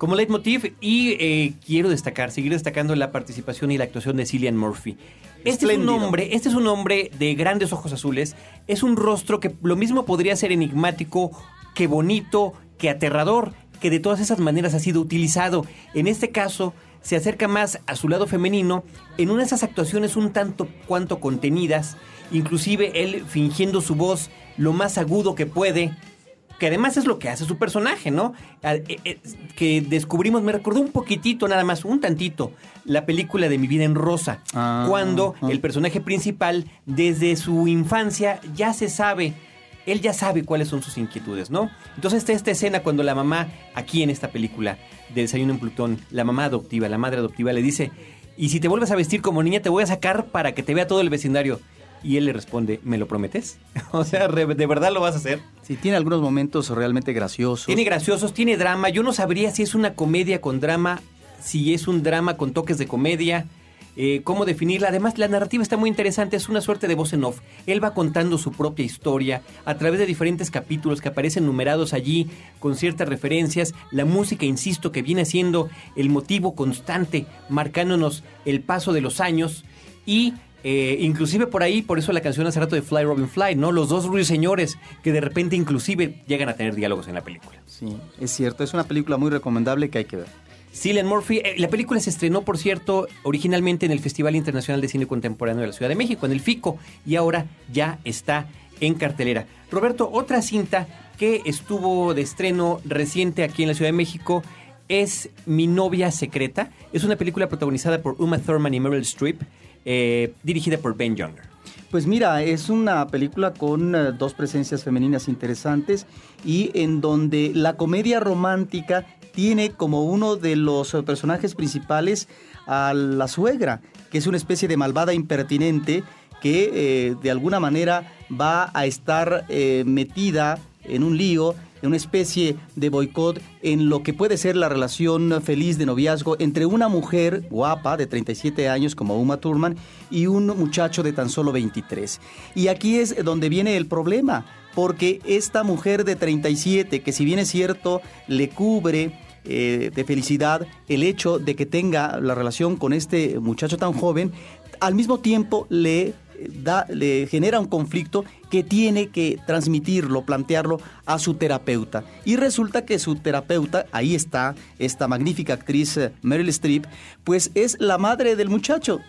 Como 0.05 0.17
leitmotiv, 0.17 0.75
y 0.83 1.17
eh, 1.19 1.55
quiero 1.65 1.89
destacar, 1.89 2.31
seguir 2.31 2.53
destacando 2.53 2.95
la 2.95 3.11
participación 3.11 3.71
y 3.71 3.79
la 3.79 3.85
actuación 3.85 4.19
de 4.19 4.27
Cillian 4.27 4.55
Murphy. 4.55 4.99
Este 5.47 5.65
es 5.65 5.79
un 5.79 5.89
hombre, 5.89 6.35
este 6.35 6.51
es 6.51 6.55
un 6.55 6.67
hombre 6.67 7.11
de 7.19 7.35
grandes 7.35 7.73
ojos 7.73 7.91
azules, 7.91 8.37
es 8.67 8.83
un 8.83 8.97
rostro 8.97 9.41
que 9.41 9.55
lo 9.63 9.77
mismo 9.77 10.05
podría 10.05 10.37
ser 10.37 10.53
enigmático, 10.53 11.31
que 11.75 11.87
bonito, 11.87 12.53
que 12.77 12.91
aterrador, 12.91 13.55
que 13.81 13.89
de 13.89 13.99
todas 13.99 14.21
esas 14.21 14.41
maneras 14.41 14.75
ha 14.75 14.79
sido 14.79 15.01
utilizado. 15.01 15.65
En 15.95 16.07
este 16.07 16.29
caso, 16.29 16.75
se 17.01 17.17
acerca 17.17 17.49
más 17.49 17.81
a 17.87 17.97
su 17.97 18.11
lado 18.11 18.27
femenino 18.27 18.85
en 19.17 19.31
una 19.31 19.39
de 19.39 19.47
esas 19.47 19.63
actuaciones 19.63 20.17
un 20.17 20.35
tanto 20.35 20.69
cuanto 20.87 21.19
contenidas, 21.19 21.97
inclusive 22.31 23.03
él 23.03 23.25
fingiendo 23.27 23.81
su 23.81 23.95
voz 23.95 24.29
lo 24.59 24.75
más 24.75 24.99
agudo 24.99 25.35
que 25.35 25.47
puede, 25.47 25.97
que 26.59 26.67
además 26.69 26.97
es 26.97 27.07
lo 27.07 27.19
que 27.19 27.29
hace 27.29 27.45
su 27.45 27.57
personaje, 27.59 28.11
¿no? 28.11 28.35
Eh, 28.63 28.99
eh, 29.05 29.19
Que 29.57 29.81
descubrimos, 29.81 30.43
me 30.43 30.53
recordó 30.53 30.81
un 30.81 30.91
poquitito 30.91 31.49
nada 31.49 31.65
más, 31.65 31.85
un 31.85 32.01
tantito, 32.01 32.53
la 32.85 33.07
película 33.07 33.49
de 33.49 33.59
Mi 33.59 33.67
vida 33.67 33.85
en 33.85 33.95
rosa, 33.95 34.41
Ah, 34.55 34.87
cuando 34.89 35.35
ah. 35.41 35.49
el 35.51 35.61
personaje 35.61 36.01
principal 36.01 36.67
desde 36.87 37.37
su 37.37 37.67
infancia 37.69 38.41
ya 38.55 38.73
se 38.73 38.89
sabe, 38.89 39.35
él 39.87 40.01
ya 40.01 40.13
sabe 40.13 40.45
cuáles 40.45 40.69
son 40.69 40.83
sus 40.83 40.97
inquietudes, 40.97 41.51
¿no? 41.51 41.71
Entonces 41.97 42.19
está 42.19 42.33
esta 42.33 42.51
escena 42.51 42.81
cuando 42.83 43.03
la 43.03 43.15
mamá, 43.15 43.49
aquí 43.75 44.03
en 44.03 44.11
esta 44.11 44.29
película 44.29 44.79
de 45.15 45.23
Desayuno 45.23 45.53
en 45.53 45.59
Plutón, 45.59 46.01
la 46.11 46.25
mamá 46.25 46.47
adoptiva, 46.47 46.89
la 46.89 46.99
madre 46.99 47.19
adoptiva 47.19 47.53
le 47.53 47.63
dice, 47.63 47.91
y 48.37 48.49
si 48.49 48.61
te 48.61 48.69
vuelves 48.69 48.91
a 48.91 48.97
vestir 48.97 49.23
como 49.23 49.43
niña 49.43 49.61
te 49.61 49.69
voy 49.69 49.83
a 49.83 49.87
sacar 49.87 50.27
para 50.27 50.53
que 50.53 50.63
te 50.63 50.75
vea 50.75 50.87
todo 50.87 51.01
el 51.01 51.11
vecindario. 51.11 51.61
Y 52.05 52.19
él 52.19 52.27
le 52.27 52.35
responde, 52.35 52.81
¿me 52.85 52.99
lo 52.99 53.09
prometes? 53.09 53.59
o 53.93 54.05
sea, 54.05 54.29
¿de 54.29 54.67
verdad 54.67 54.93
lo 54.93 55.01
vas 55.01 55.15
a 55.15 55.19
hacer? 55.19 55.41
Sí, 55.63 55.77
tiene 55.77 55.97
algunos 55.97 56.21
momentos 56.21 56.69
realmente 56.69 57.13
graciosos. 57.15 57.67
Tiene 57.67 57.83
graciosos, 57.83 58.35
tiene 58.35 58.57
drama. 58.59 58.91
Yo 58.91 59.03
no 59.03 59.13
sabría 59.13 59.51
si 59.51 59.63
es 59.63 59.75
una 59.75 59.95
comedia 59.95 60.43
con 60.43 60.61
drama, 60.61 61.01
si 61.43 61.73
es 61.73 61.89
un 61.89 62.03
drama 62.03 62.37
con 62.37 62.53
toques 62.53 62.77
de 62.77 62.87
comedia, 62.87 63.47
eh, 63.97 64.23
cómo 64.25 64.45
definirla. 64.45 64.89
Además, 64.89 65.19
la 65.19 65.29
narrativa 65.29 65.63
está 65.63 65.77
muy 65.77 65.89
interesante, 65.89 66.37
es 66.37 66.49
una 66.49 66.61
suerte 66.61 66.89
de 66.89 66.95
voz 66.95 67.13
en 67.13 67.25
off. 67.25 67.41
Él 67.67 67.83
va 67.83 67.95
contando 67.95 68.39
su 68.39 68.53
propia 68.53 68.85
historia 68.85 69.43
a 69.65 69.77
través 69.77 69.99
de 69.99 70.07
diferentes 70.07 70.51
capítulos 70.51 71.01
que 71.01 71.09
aparecen 71.09 71.47
numerados 71.47 71.95
allí 71.95 72.29
con 72.59 72.77
ciertas 72.77 73.09
referencias. 73.09 73.73
La 73.93 74.05
música, 74.05 74.45
insisto, 74.45 74.93
que 74.93 75.03
viene 75.03 75.25
siendo 75.25 75.71
el 75.97 76.11
motivo 76.11 76.55
constante, 76.55 77.27
marcándonos 77.49 78.25
el 78.45 78.61
paso 78.61 78.93
de 78.93 79.01
los 79.01 79.21
años 79.21 79.65
y... 80.07 80.35
eh, 80.65 80.97
inclusive 81.01 81.47
por 81.47 81.63
ahí, 81.63 81.83
por 81.83 81.99
eso 81.99 82.11
la 82.13 82.23
canción 82.23 82.47
hace 82.47 82.59
rato 82.59 82.75
de 82.75 82.83
Fly 82.83 83.05
Robin 83.05 83.29
Fly, 83.29 83.55
¿no? 83.55 83.71
Los 83.71 83.91
dos 83.91 84.07
ruiseñores 84.07 84.79
que 85.03 85.13
de 85.13 85.21
repente 85.21 85.57
inclusive 85.57 86.23
llegan 86.27 86.49
a 86.49 86.55
tener 86.55 86.75
diálogos 86.75 87.07
en 87.07 87.15
la 87.15 87.21
película. 87.21 87.61
Sí, 87.67 87.97
es 88.19 88.31
cierto, 88.31 88.65
es 88.65 88.73
una 88.73 88.85
película 88.85 89.19
muy 89.19 89.31
recomendable 89.31 89.91
que 89.91 89.99
hay 89.99 90.05
que 90.07 90.17
ver. 90.17 90.27
Cillian 90.73 91.07
Murphy, 91.07 91.39
eh, 91.39 91.55
la 91.59 91.69
película 91.69 92.01
se 92.01 92.11
estrenó, 92.11 92.43
por 92.43 92.59
cierto, 92.59 93.07
originalmente 93.23 93.87
en 93.87 93.93
el 93.93 94.01
Festival 94.01 94.35
Internacional 94.35 94.81
de 94.81 94.89
Cine 94.89 95.07
Contemporáneo 95.07 95.61
de 95.61 95.69
la 95.69 95.73
Ciudad 95.73 95.89
de 95.89 95.95
México, 95.95 96.27
en 96.27 96.33
el 96.33 96.41
FICO, 96.41 96.79
y 97.07 97.17
ahora 97.17 97.47
ya 97.73 97.99
está 98.05 98.49
en 98.81 98.95
cartelera. 98.95 99.47
Roberto, 99.71 100.11
otra 100.11 100.43
cinta 100.43 100.89
que 101.19 101.43
estuvo 101.45 102.15
de 102.15 102.23
estreno 102.23 102.81
reciente 102.85 103.45
aquí 103.45 103.63
en 103.63 103.69
la 103.69 103.75
Ciudad 103.75 103.89
de 103.89 103.97
México 103.97 104.43
es 104.89 105.31
Mi 105.47 105.67
novia 105.67 106.11
secreta. 106.11 106.71
Es 106.93 107.05
una 107.05 107.17
película 107.17 107.49
protagonizada 107.49 108.03
por 108.03 108.17
Uma 108.19 108.39
Thurman 108.39 108.75
y 108.75 108.81
Meryl 108.81 109.03
Streep, 109.03 109.43
eh, 109.85 110.33
dirigida 110.43 110.79
por 110.79 110.97
Ben 110.97 111.17
Younger. 111.17 111.45
Pues 111.91 112.07
mira, 112.07 112.43
es 112.43 112.71
una 112.71 113.07
película 113.07 113.53
con 113.53 113.95
eh, 113.95 114.13
dos 114.13 114.35
presencias 114.35 114.83
femeninas 114.83 115.29
interesantes 115.29 116.07
y 116.45 116.71
en 116.75 117.01
donde 117.01 117.53
la 117.55 117.77
comedia 117.77 118.19
romántica 118.19 119.07
tiene 119.33 119.71
como 119.71 120.05
uno 120.05 120.37
de 120.37 120.57
los 120.57 120.95
eh, 120.95 121.03
personajes 121.03 121.55
principales 121.55 122.29
a 122.67 122.95
la 122.95 123.29
suegra, 123.29 123.83
que 124.11 124.19
es 124.19 124.27
una 124.27 124.37
especie 124.37 124.69
de 124.69 124.77
malvada 124.77 125.13
impertinente 125.13 126.03
que 126.41 127.17
de 127.23 127.31
alguna 127.31 127.59
manera 127.59 128.13
va 128.31 128.71
a 128.75 128.85
estar 128.85 129.47
metida 129.87 130.59
en 130.83 131.03
un 131.03 131.17
lío, 131.17 131.55
una 131.87 131.97
especie 131.97 132.57
de 132.77 132.89
boicot 132.89 133.41
en 133.63 133.89
lo 133.89 134.03
que 134.03 134.15
puede 134.15 134.37
ser 134.37 134.57
la 134.57 134.69
relación 134.69 135.43
feliz 135.43 135.79
de 135.79 135.87
noviazgo 135.87 136.37
entre 136.39 136.67
una 136.67 136.89
mujer 136.89 137.47
guapa 137.51 137.97
de 137.97 138.07
37 138.07 138.69
años 138.69 138.95
como 138.95 139.19
Uma 139.21 139.39
Thurman 139.39 139.77
y 140.11 140.27
un 140.27 140.47
muchacho 140.47 141.03
de 141.03 141.13
tan 141.13 141.29
solo 141.29 141.53
23. 141.53 142.21
Y 142.55 142.69
aquí 142.69 142.97
es 142.97 143.25
donde 143.25 143.49
viene 143.49 143.77
el 143.77 143.87
problema, 143.87 144.47
porque 144.75 145.21
esta 145.25 145.63
mujer 145.63 146.05
de 146.05 146.17
37, 146.17 147.03
que 147.03 147.13
si 147.13 147.25
bien 147.25 147.39
es 147.39 147.49
cierto, 147.49 148.01
le 148.27 148.49
cubre 148.49 149.19
eh, 149.45 149.91
de 149.95 150.05
felicidad 150.05 150.67
el 150.89 151.03
hecho 151.03 151.39
de 151.39 151.55
que 151.55 151.67
tenga 151.67 152.19
la 152.21 152.35
relación 152.35 152.77
con 152.77 152.93
este 152.93 153.39
muchacho 153.41 153.77
tan 153.77 153.93
joven, 153.93 154.33
al 154.81 154.95
mismo 154.95 155.19
tiempo 155.19 155.67
le 155.69 156.15
da, 156.63 156.87
le 156.89 157.27
genera 157.27 157.61
un 157.61 157.67
conflicto 157.67 158.25
que 158.51 158.63
tiene 158.63 159.09
que 159.09 159.39
transmitirlo, 159.47 160.23
plantearlo 160.23 160.81
a 161.07 161.19
su 161.19 161.35
terapeuta. 161.35 162.05
Y 162.25 162.37
resulta 162.37 162.85
que 162.85 162.99
su 162.99 163.17
terapeuta, 163.17 163.87
ahí 163.93 164.15
está, 164.15 164.55
esta 164.79 165.09
magnífica 165.09 165.55
actriz 165.55 165.97
eh, 165.97 166.13
Meryl 166.23 166.49
Streep, 166.49 166.87
pues 167.25 167.51
es 167.55 167.77
la 167.81 167.99
madre 167.99 168.37
del 168.37 168.49
muchacho. 168.49 169.01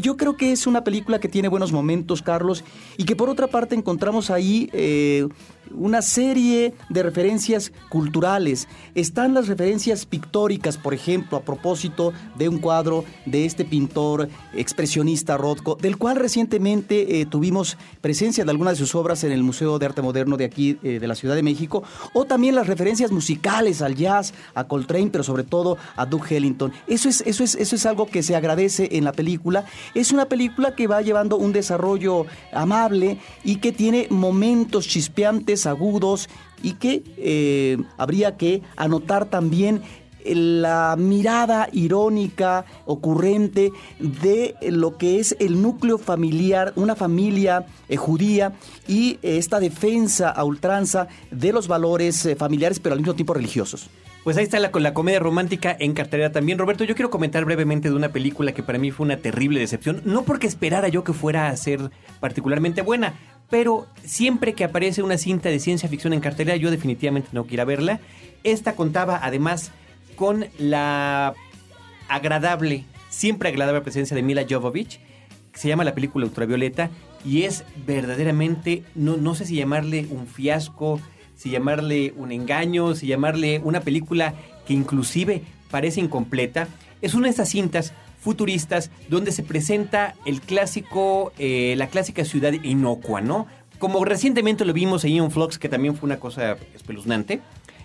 Yo 0.00 0.16
creo 0.16 0.36
que 0.36 0.52
es 0.52 0.66
una 0.66 0.84
película 0.84 1.18
que 1.18 1.28
tiene 1.28 1.48
buenos 1.48 1.72
momentos, 1.72 2.22
Carlos, 2.22 2.64
y 2.96 3.04
que 3.04 3.16
por 3.16 3.28
otra 3.28 3.48
parte 3.48 3.74
encontramos 3.74 4.30
ahí 4.30 4.70
eh, 4.72 5.26
una 5.74 6.02
serie 6.02 6.74
de 6.88 7.02
referencias 7.02 7.72
culturales. 7.88 8.68
Están 8.94 9.34
las 9.34 9.48
referencias 9.48 10.06
pictóricas, 10.06 10.76
por 10.76 10.94
ejemplo, 10.94 11.36
a 11.36 11.42
propósito 11.42 12.12
de 12.36 12.48
un 12.48 12.58
cuadro 12.58 13.04
de 13.26 13.44
este 13.44 13.64
pintor 13.64 14.28
expresionista 14.54 15.36
Rothko, 15.36 15.76
del 15.80 15.96
cual 15.96 16.16
recientemente 16.16 17.20
eh, 17.20 17.26
tuvimos 17.26 17.76
presencia 18.00 18.44
de 18.44 18.50
algunas 18.50 18.74
de 18.74 18.84
sus 18.84 18.94
obras 18.94 19.24
en 19.24 19.32
el 19.32 19.42
Museo 19.42 19.78
de 19.78 19.86
Arte 19.86 20.02
Moderno 20.02 20.36
de 20.36 20.44
aquí, 20.44 20.78
eh, 20.82 20.98
de 21.00 21.06
la 21.08 21.14
Ciudad 21.14 21.34
de 21.34 21.42
México, 21.42 21.82
o 22.12 22.24
también 22.24 22.54
las 22.54 22.66
referencias 22.66 23.12
musicales 23.12 23.82
al 23.82 23.94
jazz, 23.94 24.32
a 24.54 24.64
Coltrane, 24.64 25.10
pero 25.10 25.24
sobre 25.24 25.44
todo 25.44 25.76
a 25.96 26.06
Duke 26.06 26.36
Ellington. 26.36 26.72
Eso 26.86 27.08
es, 27.08 27.22
eso 27.26 27.44
es, 27.44 27.54
eso 27.54 27.76
es 27.76 27.86
algo 27.86 28.06
que 28.06 28.22
se 28.22 28.36
agradece 28.36 28.88
en 28.92 29.04
la 29.04 29.12
película. 29.12 29.64
Es 29.94 30.12
una 30.12 30.26
película 30.26 30.74
que 30.74 30.86
va 30.86 31.02
llevando 31.02 31.36
un 31.36 31.52
desarrollo 31.52 32.26
amable 32.52 33.18
y 33.44 33.56
que 33.56 33.72
tiene 33.72 34.06
momentos 34.10 34.86
chispeantes, 34.86 35.66
agudos, 35.66 36.28
y 36.62 36.72
que 36.72 37.02
eh, 37.16 37.78
habría 37.96 38.36
que 38.36 38.62
anotar 38.76 39.26
también 39.26 39.82
la 40.24 40.96
mirada 40.98 41.68
irónica, 41.72 42.64
ocurrente 42.86 43.72
de 43.98 44.54
lo 44.62 44.96
que 44.96 45.20
es 45.20 45.36
el 45.40 45.60
núcleo 45.62 45.98
familiar, 45.98 46.72
una 46.76 46.96
familia 46.96 47.66
eh, 47.88 47.96
judía 47.96 48.52
y 48.86 49.18
eh, 49.22 49.38
esta 49.38 49.60
defensa 49.60 50.30
a 50.30 50.44
ultranza 50.44 51.08
de 51.30 51.52
los 51.52 51.68
valores 51.68 52.24
eh, 52.26 52.36
familiares, 52.36 52.80
pero 52.80 52.94
al 52.94 53.00
mismo 53.00 53.14
tiempo 53.14 53.34
religiosos. 53.34 53.88
Pues 54.28 54.36
ahí 54.36 54.44
está 54.44 54.60
la, 54.60 54.70
la 54.74 54.92
comedia 54.92 55.20
romántica 55.20 55.74
en 55.80 55.94
cartelera 55.94 56.30
también. 56.30 56.58
Roberto, 56.58 56.84
yo 56.84 56.94
quiero 56.94 57.08
comentar 57.08 57.46
brevemente 57.46 57.88
de 57.88 57.94
una 57.94 58.10
película 58.10 58.52
que 58.52 58.62
para 58.62 58.78
mí 58.78 58.90
fue 58.90 59.06
una 59.06 59.16
terrible 59.16 59.58
decepción. 59.58 60.02
No 60.04 60.24
porque 60.24 60.46
esperara 60.46 60.88
yo 60.88 61.02
que 61.02 61.14
fuera 61.14 61.48
a 61.48 61.56
ser 61.56 61.90
particularmente 62.20 62.82
buena, 62.82 63.14
pero 63.48 63.86
siempre 64.04 64.52
que 64.52 64.64
aparece 64.64 65.02
una 65.02 65.16
cinta 65.16 65.48
de 65.48 65.58
ciencia 65.58 65.88
ficción 65.88 66.12
en 66.12 66.20
cartelera, 66.20 66.58
yo 66.58 66.70
definitivamente 66.70 67.30
no 67.32 67.46
quiero 67.46 67.64
verla. 67.64 68.00
Esta 68.44 68.76
contaba 68.76 69.18
además 69.22 69.70
con 70.14 70.44
la 70.58 71.32
agradable, 72.10 72.84
siempre 73.08 73.48
agradable 73.48 73.80
presencia 73.80 74.14
de 74.14 74.22
Mila 74.22 74.44
Jovovich. 74.46 75.00
que 75.52 75.58
Se 75.58 75.68
llama 75.68 75.84
la 75.84 75.94
película 75.94 76.26
Ultravioleta 76.26 76.90
y 77.24 77.44
es 77.44 77.64
verdaderamente, 77.86 78.82
no, 78.94 79.16
no 79.16 79.34
sé 79.34 79.46
si 79.46 79.54
llamarle 79.56 80.06
un 80.10 80.26
fiasco, 80.26 81.00
si 81.38 81.50
llamarle 81.50 82.12
un 82.16 82.32
engaño, 82.32 82.96
si 82.96 83.06
llamarle 83.06 83.60
una 83.62 83.80
película 83.80 84.34
que 84.66 84.74
inclusive 84.74 85.42
parece 85.70 86.00
incompleta. 86.00 86.66
Es 87.00 87.14
una 87.14 87.28
de 87.28 87.32
esas 87.32 87.48
cintas 87.48 87.92
futuristas 88.20 88.90
donde 89.08 89.30
se 89.30 89.44
presenta 89.44 90.16
el 90.24 90.40
clásico, 90.40 91.32
eh, 91.38 91.74
la 91.78 91.86
clásica 91.86 92.24
ciudad 92.24 92.52
inocua, 92.52 93.20
¿no? 93.20 93.46
Como 93.78 94.04
recientemente 94.04 94.64
lo 94.64 94.72
vimos 94.72 95.04
en 95.04 95.12
Ion 95.12 95.30
Flux, 95.30 95.60
que 95.60 95.68
también 95.68 95.94
fue 95.94 96.08
una 96.08 96.18
cosa 96.18 96.56
espeluznante. 96.74 97.40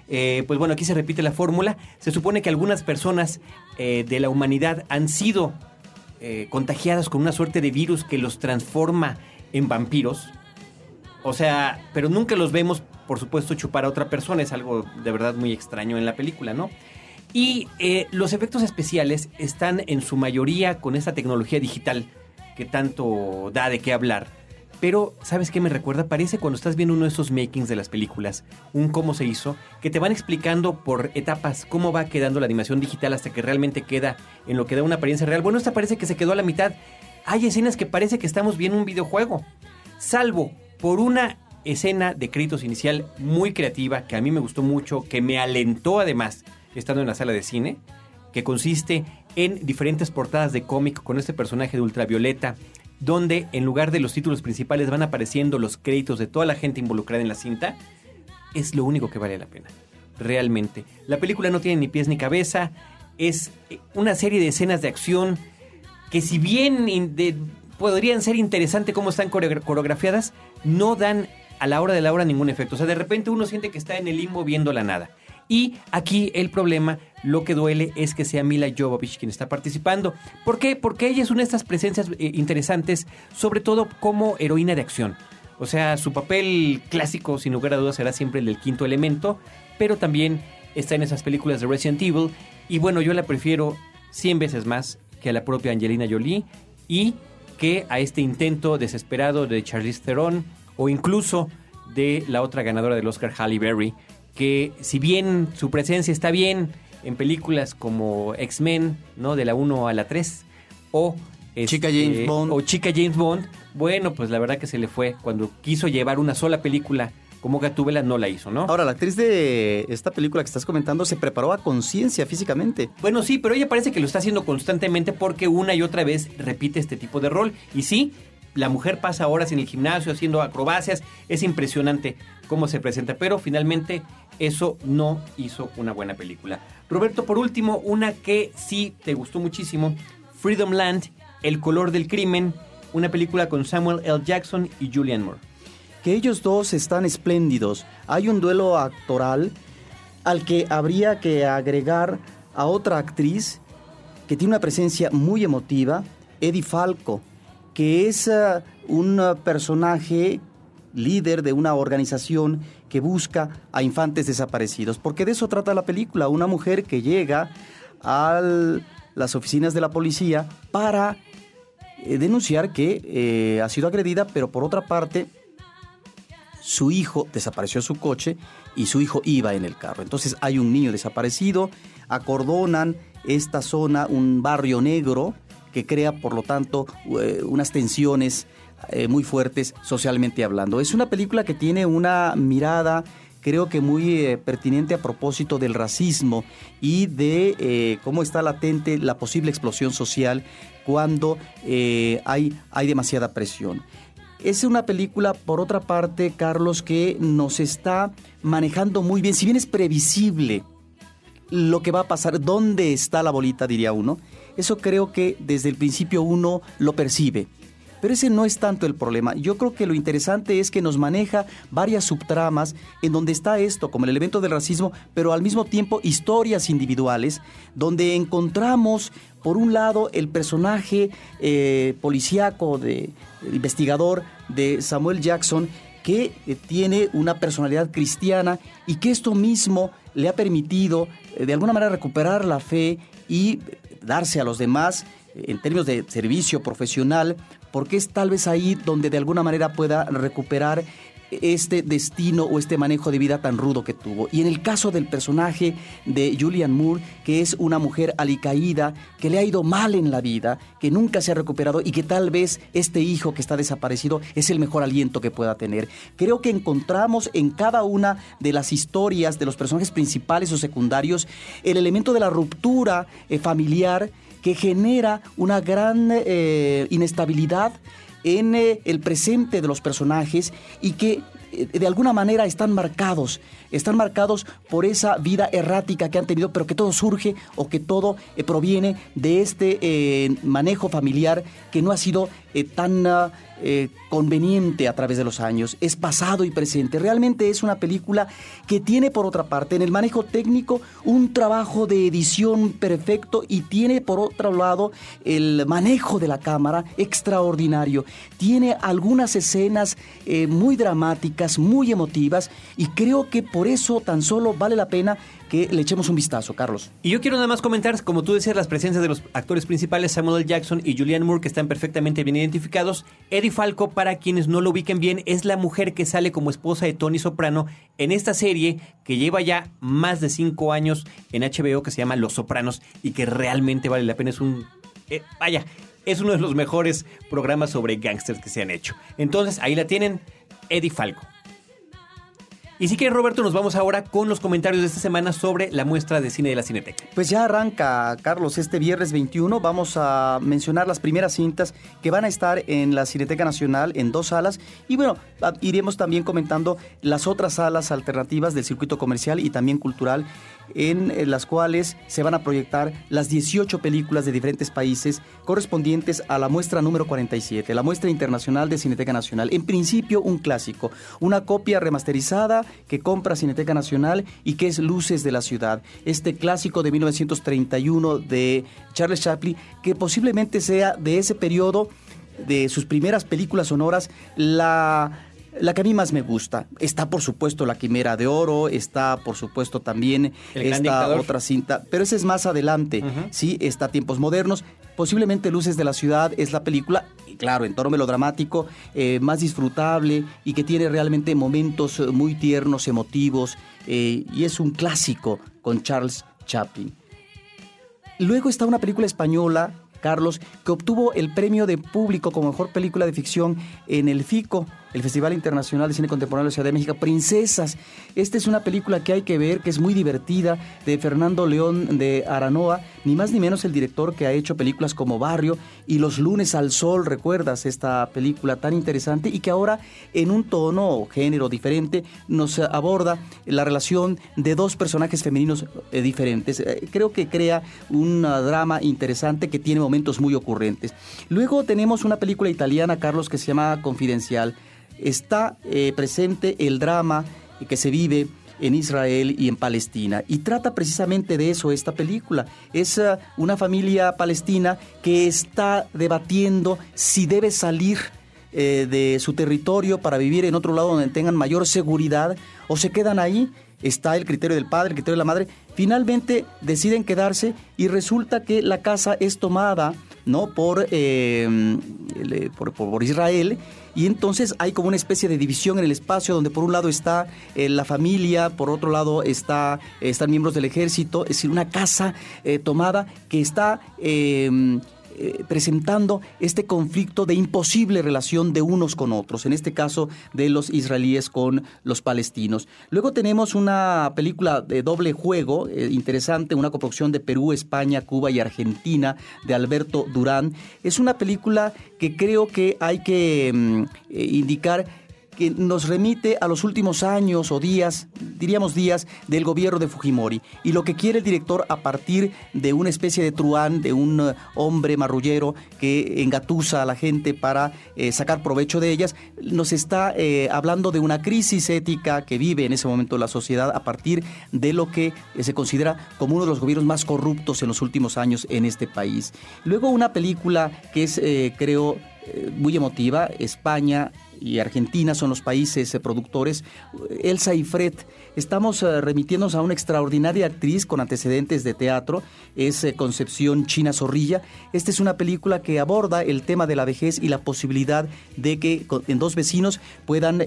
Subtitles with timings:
[0.09, 1.77] Eh, pues bueno, aquí se repite la fórmula.
[1.99, 3.39] Se supone que algunas personas
[3.77, 5.53] eh, de la humanidad han sido
[6.49, 9.17] contagiadas con una suerte de virus que los transforma
[9.51, 10.29] en vampiros.
[11.21, 14.41] O sea, pero nunca los vemos, por supuesto, chupar a otra persona.
[14.41, 16.69] Es algo de verdad muy extraño en la película, ¿no?
[17.33, 22.07] Y eh, los efectos especiales están en su mayoría con esta tecnología digital
[22.55, 24.27] que tanto da de qué hablar.
[24.79, 26.07] Pero, ¿sabes qué me recuerda?
[26.07, 29.55] Parece cuando estás viendo uno de esos makings de las películas, un cómo se hizo,
[29.81, 33.83] que te van explicando por etapas cómo va quedando la animación digital hasta que realmente
[33.83, 35.41] queda en lo que da una apariencia real.
[35.41, 36.73] Bueno, esta parece que se quedó a la mitad.
[37.25, 39.45] Hay escenas que parece que estamos viendo un videojuego.
[39.99, 45.03] Salvo por una escena de créditos inicial muy creativa, que a mí me gustó mucho,
[45.07, 46.43] que me alentó además
[46.75, 47.77] estando en la sala de cine,
[48.31, 52.55] que consiste en diferentes portadas de cómic con este personaje de ultravioleta,
[52.99, 56.79] donde en lugar de los títulos principales van apareciendo los créditos de toda la gente
[56.79, 57.75] involucrada en la cinta,
[58.53, 59.67] es lo único que vale la pena.
[60.19, 60.85] Realmente.
[61.07, 62.71] La película no tiene ni pies ni cabeza,
[63.17, 65.37] es eh, una serie de escenas de acción
[66.11, 66.87] que si bien
[67.77, 71.27] podrían ser interesantes cómo están core- coreografiadas, no dan
[71.63, 72.75] a la hora de la hora ningún efecto.
[72.75, 75.11] O sea, de repente uno siente que está en el limbo viendo la nada.
[75.47, 80.13] Y aquí el problema, lo que duele es que sea Mila Jovovich quien está participando.
[80.43, 80.75] ¿Por qué?
[80.75, 85.15] Porque ella es una de estas presencias eh, interesantes, sobre todo como heroína de acción.
[85.57, 89.39] O sea, su papel clásico, sin lugar a dudas, será siempre el del quinto elemento,
[89.79, 90.41] pero también
[90.75, 92.29] está en esas películas de Resident Evil.
[92.67, 93.77] Y bueno, yo la prefiero
[94.11, 96.43] 100 veces más que a la propia Angelina Jolie
[96.89, 97.13] y
[97.57, 100.43] que a este intento desesperado de Charlize Theron
[100.77, 101.49] o incluso
[101.93, 103.93] de la otra ganadora del Oscar, Halle Berry,
[104.35, 106.71] que si bien su presencia está bien
[107.03, 109.35] en películas como X-Men, ¿no?
[109.35, 110.45] De la 1 a la 3,
[110.91, 111.15] o...
[111.65, 112.51] Chica este, James Bond.
[112.51, 115.15] O Chica James Bond, bueno, pues la verdad que se le fue.
[115.21, 118.61] Cuando quiso llevar una sola película como Gatúbela, no la hizo, ¿no?
[118.61, 122.89] Ahora, la actriz de esta película que estás comentando se preparó a conciencia físicamente.
[123.01, 126.29] Bueno, sí, pero ella parece que lo está haciendo constantemente porque una y otra vez
[126.37, 127.51] repite este tipo de rol.
[127.75, 128.13] Y sí,
[128.55, 131.03] la mujer pasa horas en el gimnasio haciendo acrobacias.
[131.29, 134.01] Es impresionante cómo se presenta, pero finalmente
[134.39, 136.59] eso no hizo una buena película.
[136.89, 139.95] Roberto, por último, una que sí te gustó muchísimo,
[140.39, 141.05] Freedom Land,
[141.41, 142.53] El color del crimen,
[142.93, 144.21] una película con Samuel L.
[144.23, 145.39] Jackson y Julianne Moore.
[146.03, 147.85] Que ellos dos están espléndidos.
[148.07, 149.51] Hay un duelo actoral
[150.23, 152.19] al que habría que agregar
[152.55, 153.59] a otra actriz
[154.27, 156.03] que tiene una presencia muy emotiva,
[156.39, 157.21] Eddie Falco,
[157.73, 160.39] que es ah, un ah, personaje
[160.93, 164.99] líder de una organización que busca a infantes desaparecidos.
[164.99, 167.49] Porque de eso trata la película, una mujer que llega
[168.03, 168.41] a
[169.15, 171.17] las oficinas de la policía para
[172.03, 175.27] eh, denunciar que eh, ha sido agredida, pero por otra parte
[176.61, 178.37] su hijo desapareció su coche
[178.75, 180.03] y su hijo iba en el carro.
[180.03, 181.69] Entonces hay un niño desaparecido,
[182.07, 185.33] acordonan esta zona, un barrio negro
[185.73, 186.85] que crea, por lo tanto,
[187.19, 188.47] eh, unas tensiones
[188.89, 190.79] eh, muy fuertes socialmente hablando.
[190.79, 193.03] Es una película que tiene una mirada
[193.41, 196.45] creo que muy eh, pertinente a propósito del racismo
[196.79, 200.45] y de cómo está latente la posible explosión social
[200.85, 203.81] cuando hay, hay demasiada presión.
[204.41, 209.57] Es una película, por otra parte, Carlos, que nos está manejando muy bien, si bien
[209.57, 210.63] es previsible
[211.49, 214.17] lo que va a pasar, dónde está la bolita, diría uno,
[214.57, 217.47] eso creo que desde el principio uno lo percibe.
[218.03, 219.33] Pero ese no es tanto el problema.
[219.33, 223.91] Yo creo que lo interesante es que nos maneja varias subtramas en donde está esto,
[223.91, 227.39] como el elemento del racismo, pero al mismo tiempo historias individuales,
[227.75, 233.11] donde encontramos, por un lado, el personaje eh, policíaco, de,
[233.49, 235.69] investigador de Samuel Jackson,
[236.03, 241.53] que eh, tiene una personalidad cristiana y que esto mismo le ha permitido eh, de
[241.53, 243.61] alguna manera recuperar la fe y
[244.03, 247.37] darse a los demás eh, en términos de servicio profesional,
[247.71, 250.83] porque es tal vez ahí donde de alguna manera pueda recuperar
[251.41, 254.27] este destino o este manejo de vida tan rudo que tuvo.
[254.31, 259.29] Y en el caso del personaje de Julian Moore, que es una mujer alicaída, que
[259.29, 262.31] le ha ido mal en la vida, que nunca se ha recuperado y que tal
[262.31, 265.87] vez este hijo que está desaparecido es el mejor aliento que pueda tener.
[266.15, 271.27] Creo que encontramos en cada una de las historias de los personajes principales o secundarios
[271.63, 277.71] el elemento de la ruptura eh, familiar que genera una gran eh, inestabilidad
[278.23, 283.41] en eh, el presente de los personajes y que eh, de alguna manera están marcados,
[283.71, 287.79] están marcados por esa vida errática que han tenido, pero que todo surge o que
[287.79, 293.31] todo eh, proviene de este manejo familiar que no ha sido eh, tan ah,
[293.65, 295.77] eh, conveniente a través de los años.
[295.79, 296.99] Es pasado y presente.
[296.99, 298.27] Realmente es una película
[298.67, 303.61] que tiene por otra parte en el manejo técnico un trabajo de edición perfecto y
[303.61, 304.91] tiene por otro lado
[305.23, 308.03] el manejo de la cámara extraordinario.
[308.37, 314.53] Tiene algunas escenas eh, muy dramáticas, muy emotivas y creo que por eso tan solo
[314.53, 315.17] vale la pena
[315.53, 316.89] que le echemos un vistazo, Carlos.
[317.03, 320.11] Y yo quiero nada más comentar, como tú decías, las presencias de los actores principales,
[320.11, 320.45] Samuel L.
[320.49, 323.05] Jackson y Julianne Moore, que están perfectamente bien identificados.
[323.29, 326.87] Eddie Falco, para quienes no lo ubiquen bien, es la mujer que sale como esposa
[326.87, 327.67] de Tony Soprano
[327.99, 332.15] en esta serie que lleva ya más de cinco años en HBO, que se llama
[332.15, 334.31] Los Sopranos, y que realmente vale la pena.
[334.31, 334.65] Es un...
[335.11, 335.65] eh, vaya,
[336.07, 338.95] es uno de los mejores programas sobre gángsters que se han hecho.
[339.19, 340.19] Entonces, ahí la tienen,
[340.69, 341.27] Eddie Falco.
[342.83, 345.85] Y si quieres, Roberto, nos vamos ahora con los comentarios de esta semana sobre la
[345.85, 347.05] muestra de cine de la Cineteca.
[347.15, 349.61] Pues ya arranca, Carlos, este viernes 21.
[349.61, 354.11] Vamos a mencionar las primeras cintas que van a estar en la Cineteca Nacional en
[354.11, 354.59] dos salas.
[354.89, 355.15] Y bueno,
[355.61, 360.25] iremos también comentando las otras salas alternativas del circuito comercial y también cultural,
[360.75, 366.23] en eh, las cuales se van a proyectar las 18 películas de diferentes países correspondientes
[366.27, 369.49] a la muestra número 47, la muestra internacional de Cineteca Nacional.
[369.51, 375.23] En principio, un clásico, una copia remasterizada que compra Cineteca Nacional y que es Luces
[375.23, 375.81] de la Ciudad.
[376.05, 381.89] Este clásico de 1931 de Charles Chaplin, que posiblemente sea de ese periodo,
[382.47, 385.27] de sus primeras películas sonoras, la
[385.59, 386.67] la que a mí más me gusta.
[386.79, 391.83] Está, por supuesto, La Quimera de Oro, está, por supuesto, también El esta otra cinta,
[391.89, 393.57] pero ese es más adelante, ¿sí?
[393.61, 394.63] Está Tiempos Modernos,
[394.95, 399.39] posiblemente Luces de la Ciudad es la película, y claro, en tono melodramático, eh, más
[399.39, 405.39] disfrutable y que tiene realmente momentos eh, muy tiernos, emotivos, eh, y es un clásico
[405.61, 406.93] con Charles Chaplin.
[408.19, 413.05] Luego está una película española, Carlos, que obtuvo el premio de público como mejor película
[413.05, 416.73] de ficción en el FICO, el Festival Internacional de Cine Contemporáneo de la Ciudad de
[416.73, 417.77] México, Princesas.
[418.15, 421.97] Esta es una película que hay que ver, que es muy divertida, de Fernando León
[421.97, 425.99] de Aranoa, ni más ni menos el director que ha hecho películas como Barrio y
[425.99, 429.29] Los lunes al sol, ¿recuerdas esta película tan interesante?
[429.29, 429.79] Y que ahora
[430.13, 436.01] en un tono o género diferente nos aborda la relación de dos personajes femeninos eh,
[436.01, 436.59] diferentes.
[436.59, 440.93] Eh, creo que crea un drama interesante que tiene momentos muy ocurrentes.
[441.29, 444.55] Luego tenemos una película italiana, Carlos, que se llama Confidencial.
[444.99, 447.25] Está eh, presente el drama
[447.67, 448.27] que se vive
[448.59, 450.23] en Israel y en Palestina.
[450.27, 452.45] Y trata precisamente de eso esta película.
[452.71, 457.97] Es ah, una familia palestina que está debatiendo si debe salir
[458.51, 462.35] eh, de su territorio para vivir en otro lado donde tengan mayor seguridad
[462.67, 463.49] o se quedan ahí.
[463.81, 465.47] Está el criterio del padre, el criterio de la madre.
[465.75, 469.93] Finalmente deciden quedarse y resulta que la casa es tomada
[470.25, 470.47] ¿no?
[470.47, 471.77] Por, eh,
[472.57, 473.57] por, por Israel.
[473.95, 476.89] Y entonces hay como una especie de división en el espacio donde por un lado
[476.89, 481.69] está eh, la familia, por otro lado está, están miembros del ejército, es decir, una
[481.69, 483.81] casa eh, tomada que está
[485.17, 490.49] eh, presentando este conflicto de imposible relación de unos con otros, en este caso de
[490.49, 492.67] los israelíes con los palestinos.
[492.89, 498.31] Luego tenemos una película de doble juego, eh, interesante, una coproducción de Perú, España, Cuba
[498.31, 500.53] y Argentina, de Alberto Durán.
[500.83, 505.02] Es una película que creo que hay que mm, eh, indicar
[505.33, 508.07] que nos remite a los últimos años o días,
[508.39, 510.41] diríamos días, del gobierno de Fujimori.
[510.63, 514.19] Y lo que quiere el director a partir de una especie de truán, de un
[514.19, 519.73] eh, hombre marrullero que engatusa a la gente para eh, sacar provecho de ellas, nos
[519.73, 523.83] está eh, hablando de una crisis ética que vive en ese momento la sociedad a
[523.83, 527.81] partir de lo que se considera como uno de los gobiernos más corruptos en los
[527.81, 529.33] últimos años en este país.
[529.63, 531.21] Luego una película que es,
[531.57, 531.97] creo,
[532.57, 536.63] muy emotiva, España y Argentina son los países eh, productores.
[537.21, 537.93] Elsa y Fred,
[538.35, 542.23] estamos eh, remitiéndonos a una extraordinaria actriz con antecedentes de teatro,
[542.55, 544.41] es eh, Concepción China Zorrilla.
[544.73, 548.07] Esta es una película que aborda el tema de la vejez y la posibilidad
[548.37, 550.43] de que en dos vecinos puedan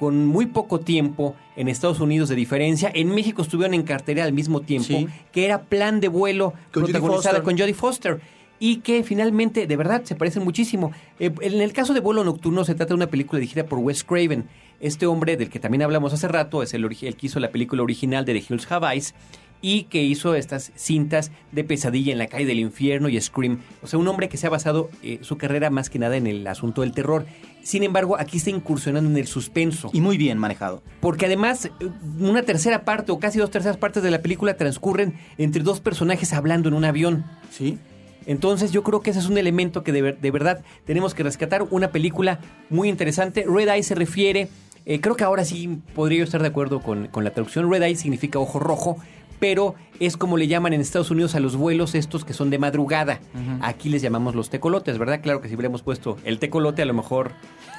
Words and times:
con 0.00 0.26
muy 0.26 0.46
poco 0.46 0.80
tiempo 0.80 1.36
en 1.54 1.68
Estados 1.68 2.00
Unidos 2.00 2.28
de 2.28 2.34
diferencia. 2.34 2.90
En 2.92 3.14
México 3.14 3.42
estuvieron 3.42 3.74
en 3.74 3.82
cartera 3.84 4.24
al 4.24 4.32
mismo 4.32 4.62
tiempo, 4.62 4.88
Sí. 4.88 5.06
que 5.30 5.44
era 5.44 5.62
Plan 5.62 6.00
de 6.00 6.08
Vuelo, 6.08 6.54
Con 6.72 6.82
protagonizada 6.84 7.36
Foster. 7.36 7.42
con 7.44 7.58
Jodie 7.58 7.74
Foster. 7.74 8.20
Y 8.58 8.76
que 8.78 9.04
finalmente, 9.04 9.66
de 9.66 9.76
verdad, 9.76 10.02
se 10.04 10.14
parecen 10.16 10.42
muchísimo. 10.44 10.92
Eh, 11.18 11.30
en 11.40 11.60
el 11.62 11.72
caso 11.72 11.94
de 11.94 12.00
Vuelo 12.00 12.24
Nocturno, 12.24 12.64
se 12.64 12.74
trata 12.74 12.88
de 12.88 12.94
una 12.96 13.06
película 13.06 13.38
dirigida 13.40 13.64
por 13.64 13.78
Wes 13.78 14.02
Craven. 14.04 14.48
Este 14.80 15.06
hombre 15.06 15.36
del 15.36 15.48
que 15.50 15.60
también 15.60 15.82
hablamos 15.82 16.12
hace 16.12 16.28
rato 16.28 16.62
es 16.62 16.74
el 16.74 16.88
que 16.96 17.14
hizo 17.26 17.40
la 17.40 17.50
película 17.50 17.82
original 17.82 18.24
de 18.24 18.32
The 18.34 18.44
Hills 18.48 18.70
Have 18.72 18.86
Eyes 18.92 19.14
y 19.62 19.82
que 19.84 20.02
hizo 20.02 20.34
estas 20.34 20.72
cintas 20.74 21.30
de 21.52 21.64
Pesadilla 21.64 22.12
en 22.12 22.18
la 22.18 22.26
calle 22.28 22.46
del 22.46 22.58
infierno 22.60 23.08
y 23.10 23.20
Scream. 23.20 23.60
O 23.82 23.86
sea, 23.86 23.98
un 23.98 24.08
hombre 24.08 24.28
que 24.30 24.38
se 24.38 24.46
ha 24.46 24.50
basado 24.50 24.88
eh, 25.02 25.18
su 25.20 25.36
carrera 25.36 25.68
más 25.70 25.90
que 25.90 25.98
nada 25.98 26.16
en 26.16 26.26
el 26.26 26.46
asunto 26.46 26.80
del 26.80 26.92
terror. 26.92 27.26
Sin 27.62 27.82
embargo, 27.82 28.16
aquí 28.18 28.38
está 28.38 28.50
incursionando 28.50 29.08
en 29.10 29.16
el 29.16 29.26
suspenso. 29.26 29.90
Y 29.92 30.00
muy 30.00 30.16
bien 30.16 30.38
manejado. 30.38 30.82
Porque 31.00 31.26
además, 31.26 31.66
eh, 31.66 31.70
una 32.18 32.42
tercera 32.42 32.84
parte 32.84 33.12
o 33.12 33.18
casi 33.18 33.38
dos 33.38 33.50
terceras 33.50 33.76
partes 33.76 34.02
de 34.02 34.10
la 34.10 34.22
película 34.22 34.56
transcurren 34.56 35.14
entre 35.38 35.62
dos 35.62 35.80
personajes 35.80 36.32
hablando 36.32 36.68
en 36.68 36.74
un 36.74 36.84
avión. 36.84 37.24
Sí. 37.50 37.78
Entonces 38.26 38.70
yo 38.72 38.82
creo 38.82 39.00
que 39.00 39.10
ese 39.10 39.18
es 39.20 39.26
un 39.26 39.38
elemento 39.38 39.82
que 39.82 39.92
de, 39.92 40.02
ver- 40.02 40.20
de 40.20 40.30
verdad 40.30 40.62
tenemos 40.84 41.14
que 41.14 41.22
rescatar. 41.22 41.66
Una 41.70 41.90
película 41.90 42.40
muy 42.68 42.88
interesante. 42.88 43.44
Red 43.48 43.68
Eye 43.68 43.82
se 43.82 43.94
refiere, 43.94 44.48
eh, 44.86 45.00
creo 45.00 45.16
que 45.16 45.24
ahora 45.24 45.44
sí 45.44 45.80
podría 45.94 46.18
yo 46.18 46.24
estar 46.24 46.40
de 46.42 46.48
acuerdo 46.48 46.80
con, 46.80 47.08
con 47.08 47.24
la 47.24 47.30
traducción. 47.32 47.70
Red 47.70 47.82
Eye 47.82 47.96
significa 47.96 48.38
ojo 48.38 48.58
rojo, 48.58 48.98
pero 49.40 49.74
es 49.98 50.16
como 50.16 50.36
le 50.36 50.46
llaman 50.46 50.72
en 50.72 50.80
Estados 50.80 51.10
Unidos 51.10 51.34
a 51.34 51.40
los 51.40 51.56
vuelos 51.56 51.94
estos 51.94 52.24
que 52.24 52.32
son 52.32 52.50
de 52.50 52.58
madrugada. 52.58 53.20
Aquí 53.60 53.88
les 53.88 54.00
llamamos 54.00 54.34
los 54.34 54.48
tecolotes, 54.48 54.96
¿verdad? 54.98 55.20
Claro 55.20 55.40
que 55.40 55.48
si 55.48 55.54
hubiéramos 55.54 55.82
puesto 55.82 56.16
el 56.24 56.38
tecolote 56.38 56.82
a 56.82 56.84
lo 56.84 56.94
mejor 56.94 57.32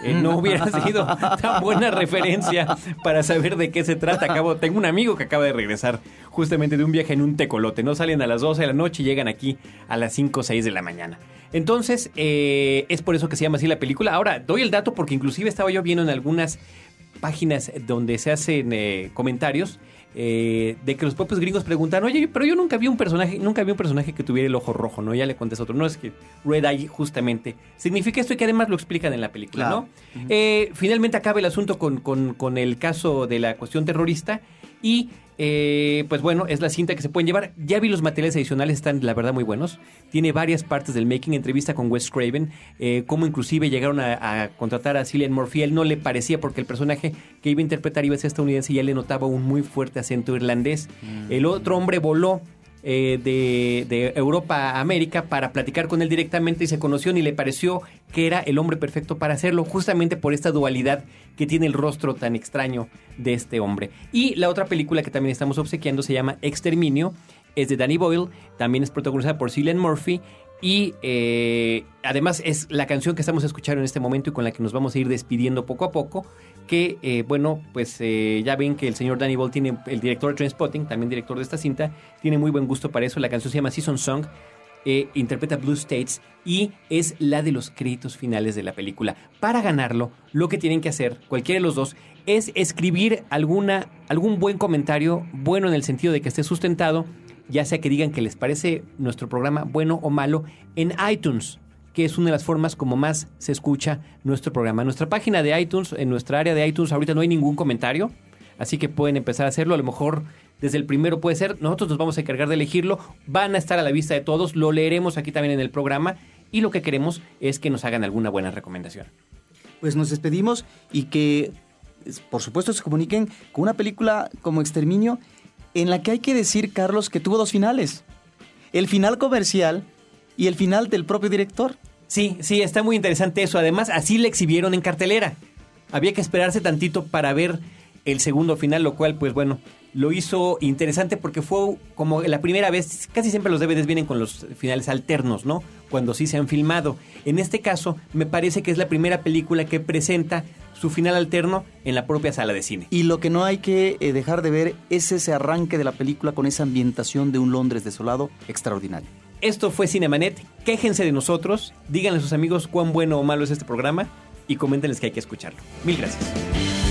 eh, 0.04 0.14
no 0.14 0.36
hubiera 0.38 0.68
sido 0.84 1.06
tan 1.42 1.62
buena 1.62 1.90
referencia 1.92 2.78
para 3.04 3.24
saber 3.24 3.56
de 3.56 3.72
qué 3.72 3.84
se 3.84 3.96
trata. 3.96 4.26
Acabo, 4.26 4.58
tengo 4.58 4.78
un 4.78 4.86
amigo 4.86 5.16
que 5.16 5.24
acaba 5.24 5.46
de 5.46 5.54
regresar 5.54 6.00
justamente 6.30 6.78
de 6.78 6.84
un 6.84 6.92
viaje 6.92 7.14
en 7.14 7.22
un 7.22 7.38
tecolote. 7.38 7.84
No 7.84 7.96
salen 7.96 8.22
a 8.22 8.28
las 8.28 8.42
12 8.42 8.62
de 8.62 8.68
la 8.68 8.74
noche 8.74 9.04
y 9.04 9.06
llegan 9.06 9.28
aquí 9.28 9.58
a 9.88 9.98
las 9.98 10.14
5 10.14 10.40
o 10.40 10.44
6 10.44 10.66
de 10.66 10.72
la 10.72 10.82
mañana. 10.82 11.18
Entonces, 11.54 12.12
eh, 12.16 12.86
es 12.90 13.02
por 13.02 13.16
eso 13.16 13.30
que 13.30 13.36
se 13.36 13.44
llama 13.44 13.58
así 13.58 13.68
la 13.68 13.80
película. 13.80 14.14
Ahora, 14.14 14.40
doy 14.40 14.62
el 14.62 14.72
dato 14.72 14.94
porque 14.94 15.14
inclusive 15.14 15.50
estaba 15.50 15.70
yo 15.70 15.84
viendo 15.84 16.04
en 16.04 16.10
algunas 16.10 16.60
páginas 17.20 17.72
donde 17.86 18.18
se 18.18 18.32
hacen 18.32 18.74
eh, 18.74 19.12
comentarios 19.14 19.80
eh, 20.16 20.76
de 20.86 20.96
que 20.98 21.06
los 21.06 21.16
propios 21.16 21.40
gringos 21.40 21.64
preguntan, 21.64 22.04
oye, 22.04 22.28
pero 22.28 22.46
yo 22.46 22.56
nunca 22.56 22.78
vi 22.78 22.88
un 22.88 22.98
personaje, 22.98 23.40
nunca 23.40 23.64
vi 23.64 23.72
un 23.72 23.78
personaje 23.78 24.14
que 24.14 24.24
tuviera 24.24 24.48
el 24.48 24.56
ojo 24.56 24.74
rojo, 24.74 25.02
¿no? 25.02 25.16
Ya 25.16 25.26
le 25.26 25.36
contesté 25.36 25.64
otro. 25.64 25.76
No 25.76 25.86
es 25.86 25.98
que 25.98 26.12
Red 26.46 26.66
Eye 26.66 26.88
justamente 26.88 27.56
significa 27.78 28.20
esto 28.22 28.34
y 28.34 28.38
que 28.38 28.44
además 28.44 28.68
lo 28.70 28.76
explican 28.76 29.14
en 29.14 29.22
la 29.22 29.32
película, 29.32 29.66
Claro. 29.68 29.88
¿no? 30.16 30.22
Eh, 30.30 30.72
finalmente 30.74 31.18
acaba 31.18 31.40
el 31.40 31.46
asunto 31.46 31.80
con, 31.80 32.00
con- 32.02 32.34
con 32.34 32.58
el 32.58 32.78
caso 32.78 33.28
de 33.28 33.40
la 33.40 33.56
cuestión 33.56 33.86
terrorista 33.86 34.42
Y 34.82 35.10
eh, 35.44 36.06
pues 36.08 36.22
bueno, 36.22 36.46
es 36.48 36.62
la 36.62 36.70
cinta 36.70 36.94
que 36.94 37.02
se 37.02 37.10
pueden 37.10 37.26
llevar. 37.26 37.54
Ya 37.58 37.80
vi 37.80 37.90
los 37.90 38.04
materiales 38.04 38.36
adicionales, 38.36 38.76
están 38.76 39.04
la 39.04 39.16
verdad 39.16 39.34
muy 39.34 39.44
buenos. 39.44 39.80
Tiene 40.12 40.32
varias 40.32 40.64
partes 40.64 40.94
del 40.94 41.08
making, 41.08 41.34
entrevista 41.34 41.74
con 41.74 41.92
Wes 41.92 42.12
Craven, 42.12 42.52
eh, 42.78 43.06
cómo 43.08 43.26
inclusive 43.26 43.72
llegaron 43.72 44.00
a, 44.00 44.44
a 44.44 44.50
contratar 44.50 44.98
a 44.98 45.06
Cillian 45.06 45.32
Murphy. 45.32 45.64
Él 45.64 45.74
no 45.74 45.84
le 45.84 45.98
parecía 45.98 46.40
porque 46.40 46.62
el 46.62 46.68
personaje 46.68 47.14
que 47.42 47.50
iba 47.50 47.60
a 47.60 47.64
interpretar 47.64 48.06
iba 48.06 48.14
a 48.14 48.20
ser 48.20 48.28
estadounidense 48.28 48.72
y 48.74 48.76
ya 48.76 48.84
le 48.84 48.94
notaba 48.94 49.26
un 49.26 49.42
muy 49.42 49.64
fuerte 49.64 50.00
acento 50.00 50.36
irlandés. 50.36 50.90
El 51.30 51.48
otro 51.48 51.76
hombre 51.76 51.98
voló 51.98 52.42
eh, 52.84 53.20
de, 53.24 54.14
Europa 54.16 54.80
América 54.80 55.24
para 55.24 55.52
platicar 55.52 55.88
con 55.88 56.02
él 56.02 56.10
directamente 56.10 56.64
y 56.64 56.68
se 56.68 56.80
conoció 56.80 57.16
y 57.16 57.22
le 57.22 57.34
pareció 57.34 57.82
que 58.12 58.28
era 58.28 58.40
el 58.40 58.58
hombre 58.58 58.78
perfecto 58.78 59.18
para 59.18 59.34
hacerlo, 59.34 59.64
justamente 59.64 60.18
por 60.18 60.34
esta 60.34 60.52
dualidad 60.52 61.04
que 61.38 61.46
tiene 61.46 61.66
el 61.66 61.74
rostro 61.74 62.16
tan 62.16 62.36
extraño 62.36 62.88
de 63.18 63.34
este 63.34 63.60
hombre. 63.60 63.92
Y 64.12 64.36
la 64.36 64.50
otra 64.50 64.66
película 64.66 65.04
que 65.04 65.12
también 65.12 65.32
estamos 65.32 65.58
obsequiando 65.58 66.02
se 66.04 66.14
llama 66.14 66.38
Exterminio, 66.42 67.14
es 67.56 67.68
de 67.68 67.78
Danny 67.78 67.98
Boyle, 67.98 68.30
también 68.58 68.84
es 68.84 68.92
protagonizada 68.92 69.38
por 69.38 69.52
Cillian 69.52 69.78
Murphy 69.78 70.22
y 70.62 70.94
eh, 71.02 71.86
además 72.04 72.42
es 72.46 72.68
la 72.70 72.86
canción 72.86 73.16
que 73.16 73.24
estamos 73.24 73.44
escuchando 73.44 73.82
en 73.82 73.86
este 73.86 74.00
momento 74.00 74.30
y 74.30 74.34
con 74.34 74.44
la 74.44 74.52
que 74.52 74.62
nos 74.62 74.74
vamos 74.74 74.94
a 74.94 75.00
ir 75.00 75.08
despidiendo 75.08 75.66
poco 75.66 75.86
a 75.86 75.92
poco. 75.92 76.26
Que 76.68 77.00
eh, 77.02 77.24
bueno, 77.28 77.62
pues 77.74 77.98
eh, 78.00 78.44
ya 78.46 78.56
ven 78.56 78.76
que 78.76 78.88
el 78.88 78.96
señor 78.96 79.18
Danny 79.18 79.36
Boyle 79.36 79.52
tiene, 79.52 79.78
el 79.88 80.00
director 80.00 80.32
de 80.32 80.38
Trainspotting, 80.38 80.86
también 80.86 81.10
director 81.10 81.36
de 81.36 81.44
esta 81.44 81.58
cinta, 81.58 81.92
tiene 82.22 82.38
muy 82.38 82.52
buen 82.52 82.68
gusto 82.68 82.92
para 82.92 83.06
eso. 83.06 83.20
La 83.20 83.30
canción 83.30 83.52
se 83.52 83.58
llama 83.58 83.72
Season 83.72 83.98
Song, 83.98 84.26
interpreta 84.86 85.58
Blue 85.58 85.74
States 85.74 86.22
y 86.46 86.72
es 86.90 87.16
la 87.20 87.42
de 87.42 87.52
los 87.52 87.72
créditos 87.72 88.16
finales 88.16 88.56
de 88.56 88.64
la 88.64 88.74
película. 88.74 89.16
Para 89.40 89.62
ganarlo, 89.62 90.12
lo 90.32 90.48
que 90.48 90.60
tienen 90.60 90.82
que 90.82 90.90
hacer, 90.90 91.20
cualquiera 91.28 91.58
de 91.60 91.64
los 91.64 91.76
dos, 91.76 91.96
es 92.28 92.52
escribir 92.54 93.24
alguna, 93.30 93.88
algún 94.08 94.40
buen 94.40 94.58
comentario, 94.58 95.28
bueno 95.34 95.68
en 95.68 95.74
el 95.74 95.84
sentido 95.84 96.14
de 96.14 96.22
que 96.22 96.30
esté 96.30 96.44
sustentado, 96.44 97.06
ya 97.52 97.66
sea 97.66 97.80
que 97.80 97.90
digan 97.90 98.12
que 98.12 98.22
les 98.22 98.36
parece 98.36 98.84
nuestro 98.98 99.30
programa 99.30 99.64
bueno 99.64 100.00
o 100.02 100.10
malo, 100.10 100.44
en 100.76 100.94
iTunes, 101.12 101.60
que 101.94 102.06
es 102.06 102.18
una 102.18 102.28
de 102.28 102.32
las 102.32 102.44
formas 102.44 102.76
como 102.76 102.96
más 102.96 103.28
se 103.38 103.52
escucha 103.52 104.00
nuestro 104.24 104.54
programa. 104.54 104.84
Nuestra 104.84 105.10
página 105.10 105.44
de 105.44 105.60
iTunes, 105.60 105.94
en 105.94 106.10
nuestra 106.10 106.40
área 106.40 106.56
de 106.56 106.66
iTunes, 106.66 106.92
ahorita 106.92 107.14
no 107.14 107.22
hay 107.22 107.28
ningún 107.28 107.56
comentario, 107.56 108.12
así 108.58 108.78
que 108.78 108.90
pueden 108.90 109.18
empezar 109.18 109.46
a 109.46 109.50
hacerlo. 109.50 109.76
A 109.76 109.78
lo 109.78 109.84
mejor 109.84 110.24
desde 110.62 110.78
el 110.78 110.86
primero 110.86 111.20
puede 111.20 111.36
ser, 111.36 111.62
nosotros 111.62 111.90
nos 111.90 111.98
vamos 111.98 112.18
a 112.18 112.22
encargar 112.22 112.48
de 112.48 112.56
elegirlo, 112.56 113.00
van 113.28 113.56
a 113.56 113.58
estar 113.58 113.80
a 113.80 113.84
la 113.84 113.92
vista 113.92 114.14
de 114.14 114.22
todos, 114.22 114.56
lo 114.56 114.72
leeremos 114.72 115.18
aquí 115.18 115.32
también 115.32 115.54
en 115.54 115.60
el 115.60 115.72
programa 115.72 116.16
y 116.52 116.62
lo 116.62 116.70
que 116.70 116.82
queremos 116.82 117.22
es 117.40 117.60
que 117.60 117.70
nos 117.70 117.84
hagan 117.84 118.04
alguna 118.04 118.30
buena 118.30 118.52
recomendación. 118.52 119.08
Pues 119.80 119.96
nos 119.96 120.12
despedimos 120.12 120.66
y 120.92 121.04
que, 121.04 121.52
por 122.30 122.42
supuesto, 122.42 122.72
se 122.72 122.84
comuniquen 122.84 123.30
con 123.52 123.64
una 123.64 123.74
película 123.74 124.30
como 124.42 124.62
Exterminio, 124.62 125.18
en 125.74 125.90
la 125.90 126.02
que 126.02 126.12
hay 126.12 126.20
que 126.20 126.34
decir, 126.34 126.74
Carlos, 126.74 127.10
que 127.10 127.20
tuvo 127.20 127.38
dos 127.38 127.52
finales. 127.52 128.04
El 128.74 128.88
final 128.88 129.18
comercial 129.18 129.84
y 130.38 130.48
el 130.48 130.56
final 130.56 130.90
del 130.90 131.06
propio 131.06 131.30
director. 131.30 131.76
Sí, 132.08 132.38
sí, 132.42 132.62
está 132.62 132.84
muy 132.84 132.96
interesante 132.96 133.44
eso. 133.44 133.58
Además, 133.58 133.90
así 133.90 134.18
la 134.18 134.28
exhibieron 134.28 134.74
en 134.74 134.82
cartelera. 134.82 135.36
Había 135.92 136.14
que 136.14 136.22
esperarse 136.22 136.62
tantito 136.62 137.06
para 137.06 137.34
ver 137.34 137.60
el 138.06 138.20
segundo 138.20 138.58
final, 138.58 138.84
lo 138.84 138.96
cual, 138.96 139.16
pues 139.16 139.34
bueno, 139.34 139.60
lo 139.94 140.12
hizo 140.12 140.58
interesante 140.62 141.18
porque 141.18 141.42
fue 141.42 141.76
como 141.96 142.22
la 142.22 142.42
primera 142.42 142.70
vez, 142.70 143.10
casi 143.14 143.30
siempre 143.30 143.52
los 143.52 143.60
DVDs 143.60 143.86
vienen 143.86 144.06
con 144.06 144.20
los 144.20 144.46
finales 144.58 144.90
alternos, 144.90 145.46
¿no? 145.46 145.64
Cuando 145.90 146.14
sí 146.14 146.28
se 146.28 146.38
han 146.38 146.48
filmado. 146.48 146.98
En 147.26 147.40
este 147.40 147.60
caso, 147.60 147.98
me 148.14 148.26
parece 148.26 148.64
que 148.64 148.72
es 148.72 148.78
la 148.78 148.88
primera 148.88 149.22
película 149.22 149.66
que 149.66 149.80
presenta 149.80 150.44
su 150.74 150.90
final 150.90 151.16
alterno 151.16 151.64
en 151.86 151.96
la 151.96 152.08
propia 152.08 152.34
sala 152.34 152.54
de 152.54 152.64
cine. 152.64 152.88
Y 152.90 153.04
lo 153.04 153.20
que 153.20 153.30
no 153.30 153.44
hay 153.44 153.60
que 153.60 153.98
eh, 154.00 154.14
dejar 154.14 154.42
de 154.42 154.50
ver 154.50 154.76
es 154.90 155.12
ese 155.12 155.34
arranque 155.34 155.78
de 155.78 155.84
la 155.84 155.92
película 155.92 156.32
con 156.32 156.46
esa 156.46 156.64
ambientación 156.64 157.32
de 157.32 157.40
un 157.40 157.52
Londres 157.52 157.84
desolado 157.84 158.32
extraordinario. 158.48 159.08
Esto 159.42 159.72
fue 159.72 159.88
Cinemanet. 159.88 160.40
Quéjense 160.66 161.04
de 161.04 161.12
nosotros, 161.12 161.74
díganle 161.90 162.20
a 162.20 162.22
sus 162.22 162.34
amigos 162.34 162.68
cuán 162.68 162.94
bueno 162.94 163.20
o 163.20 163.24
malo 163.24 163.44
es 163.44 163.52
este 163.52 163.66
programa 163.66 164.08
y 164.48 164.56
coméntenles 164.56 165.00
que 165.00 165.08
hay 165.08 165.12
que 165.12 165.20
escucharlo. 165.20 165.60
Mil 165.84 165.98
gracias. 165.98 166.91